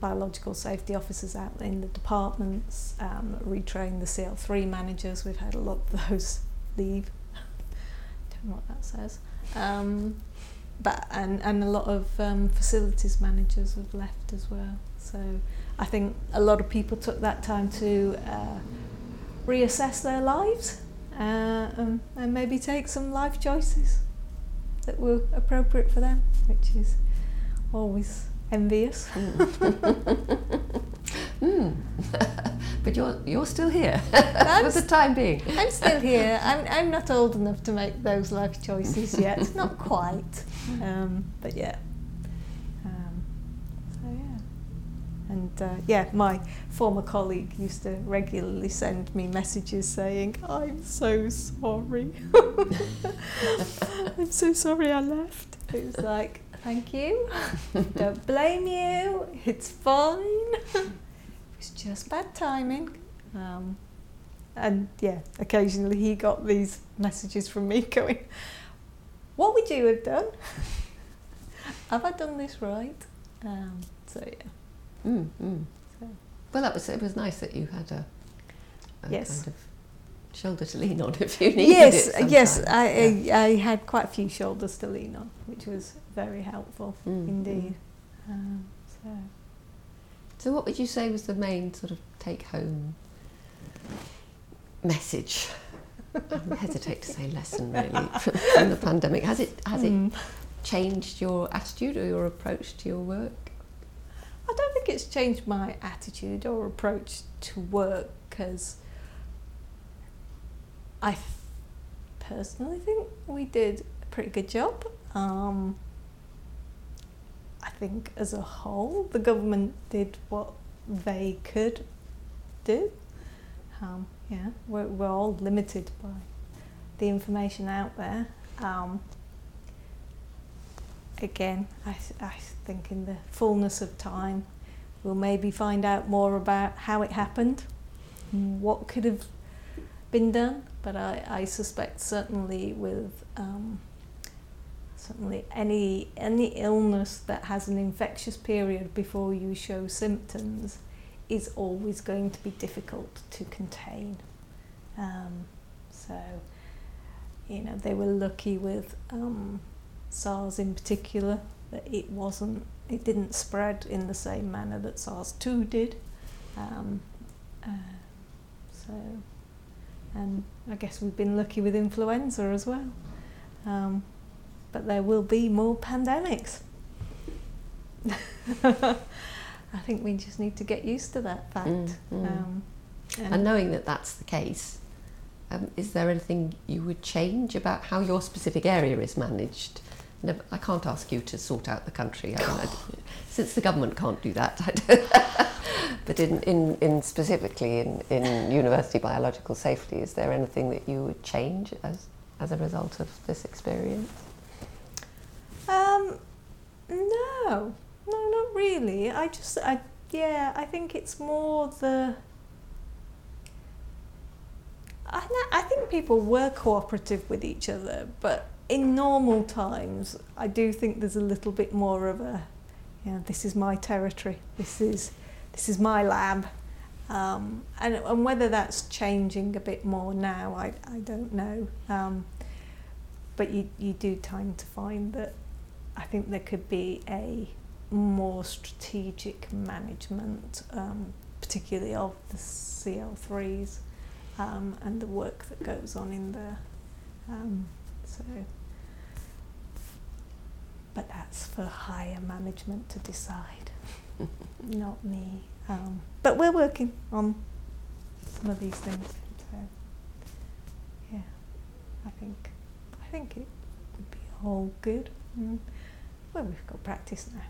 [0.00, 5.24] biological safety officers out in the departments, um, retrain the CL3 managers.
[5.24, 6.40] We've had a lot of those
[6.76, 7.10] leave
[8.30, 9.18] Don't know what that says.
[9.54, 10.16] Um,
[10.80, 14.78] but and and a lot of um, facilities managers have left as well.
[14.98, 15.40] So
[15.78, 18.58] I think a lot of people took that time to uh,
[19.46, 20.80] reassess their lives
[21.18, 24.00] uh, and, and maybe take some life choices
[24.86, 26.96] that were appropriate for them, which is
[27.72, 29.08] always envious.
[31.40, 31.74] mm.
[32.84, 35.42] but you're you're still here for the time being.
[35.58, 36.38] I'm still here.
[36.42, 39.54] I'm I'm not old enough to make those life choices yet.
[39.54, 40.44] not quite,
[40.82, 41.76] um, but yeah.
[42.84, 43.24] Um,
[43.92, 46.40] so yeah, and uh, yeah, my
[46.70, 52.12] former colleague used to regularly send me messages saying, "I'm so sorry.
[54.18, 56.40] I'm so sorry I left." It was like.
[56.64, 57.28] Thank you.
[57.94, 59.28] Don't blame you.
[59.44, 60.44] It's fine
[60.74, 62.96] it was just bad timing.
[63.34, 63.76] Um,
[64.56, 68.18] and yeah, occasionally he got these messages from me going,
[69.36, 70.26] What would you have done?
[71.90, 72.96] have I done this right?
[73.44, 75.10] Um, so yeah.
[75.10, 75.64] Mm, mm.
[76.00, 76.08] So.
[76.52, 77.02] Well, that was it.
[77.02, 78.06] Was nice that you had a,
[79.02, 79.42] a yes.
[79.42, 79.54] kind of
[80.34, 82.14] shoulder to lean on if you needed yes, it.
[82.22, 83.38] Yes, yes, I, yeah.
[83.38, 87.28] I, I, had quite a few shoulders to lean on, which was very helpful mm,
[87.28, 87.74] indeed.
[88.28, 88.32] Mm.
[88.32, 89.10] Um, so.
[90.38, 92.94] So, what would you say was the main sort of take home
[94.82, 95.48] message?
[96.14, 98.06] I hesitate to say lesson really
[98.54, 99.24] from the pandemic.
[99.24, 100.08] Has it has mm.
[100.08, 100.18] it
[100.62, 103.32] changed your attitude or your approach to your work?
[104.48, 108.76] I don't think it's changed my attitude or approach to work because
[111.04, 111.18] I
[112.18, 114.86] personally think we did a pretty good job.
[115.14, 115.76] Um,
[117.62, 120.52] I think as a whole, the government did what
[120.88, 121.84] they could
[122.64, 122.90] do.
[123.82, 126.08] Um, yeah, we're, we're all limited by
[126.96, 128.28] the information out there.
[128.60, 129.00] Um,
[131.20, 132.32] again, I, I
[132.64, 134.46] think in the fullness of time,
[135.02, 137.64] we'll maybe find out more about how it happened,
[138.32, 139.26] what could have
[140.10, 140.62] been done.
[140.84, 143.80] But I, I suspect certainly with um,
[144.96, 150.78] certainly any any illness that has an infectious period before you show symptoms
[151.28, 154.18] is always going to be difficult to contain.
[154.98, 155.46] Um,
[155.90, 156.20] so,
[157.48, 159.60] you know, they were lucky with um,
[160.10, 165.68] SARS in particular that it wasn't, it didn't spread in the same manner that SARS-2
[165.68, 165.96] did.
[166.56, 167.00] Um,
[167.64, 167.70] uh,
[168.70, 168.92] so,
[170.14, 172.86] and I guess we've been lucky with influenza as well.
[173.66, 174.04] Um,
[174.72, 176.60] but there will be more pandemics.
[178.64, 181.68] I think we just need to get used to that fact.
[181.68, 182.26] Mm, mm.
[182.26, 182.62] Um,
[183.18, 184.78] and, and, knowing that that's the case,
[185.50, 189.80] um, is there anything you would change about how your specific area is managed?
[190.22, 192.68] Never, I can't ask you to sort out the country, I I,
[193.28, 194.60] since the government can't do that.
[196.06, 201.04] but in, in, in specifically in, in university biological safety, is there anything that you
[201.04, 202.06] would change as,
[202.40, 204.10] as a result of this experience?
[205.68, 206.18] Um,
[206.88, 207.74] no,
[208.06, 209.10] no, not really.
[209.10, 209.80] I just, I
[210.14, 212.14] yeah, I think it's more the.
[215.06, 220.72] I, I think people were cooperative with each other, but in normal times, I do
[220.72, 222.42] think there's a little bit more of a,
[223.04, 224.38] you know, this is my territory.
[224.56, 225.10] This is,
[225.54, 226.46] this is my lab.
[227.08, 231.68] Um, and, and whether that's changing a bit more now, I, I don't know.
[231.88, 232.26] Um,
[233.36, 235.34] but you, you do tend to find that
[235.96, 237.48] I think there could be a
[237.90, 243.78] more strategic management, um, particularly of the CL3s
[244.38, 246.58] um, and the work that goes on in there.
[247.28, 247.66] Um,
[248.04, 248.24] so,
[250.94, 253.70] but that's for higher management to decide,
[254.68, 255.40] not me.
[255.68, 257.34] Um, but we're working on
[258.26, 259.06] some of these things.
[259.50, 259.58] So,
[261.12, 261.20] yeah.
[262.18, 262.50] think
[263.02, 263.46] I think it
[263.96, 265.10] would be all good.
[265.38, 265.58] Mm.
[266.32, 267.40] Well, we've got practice now.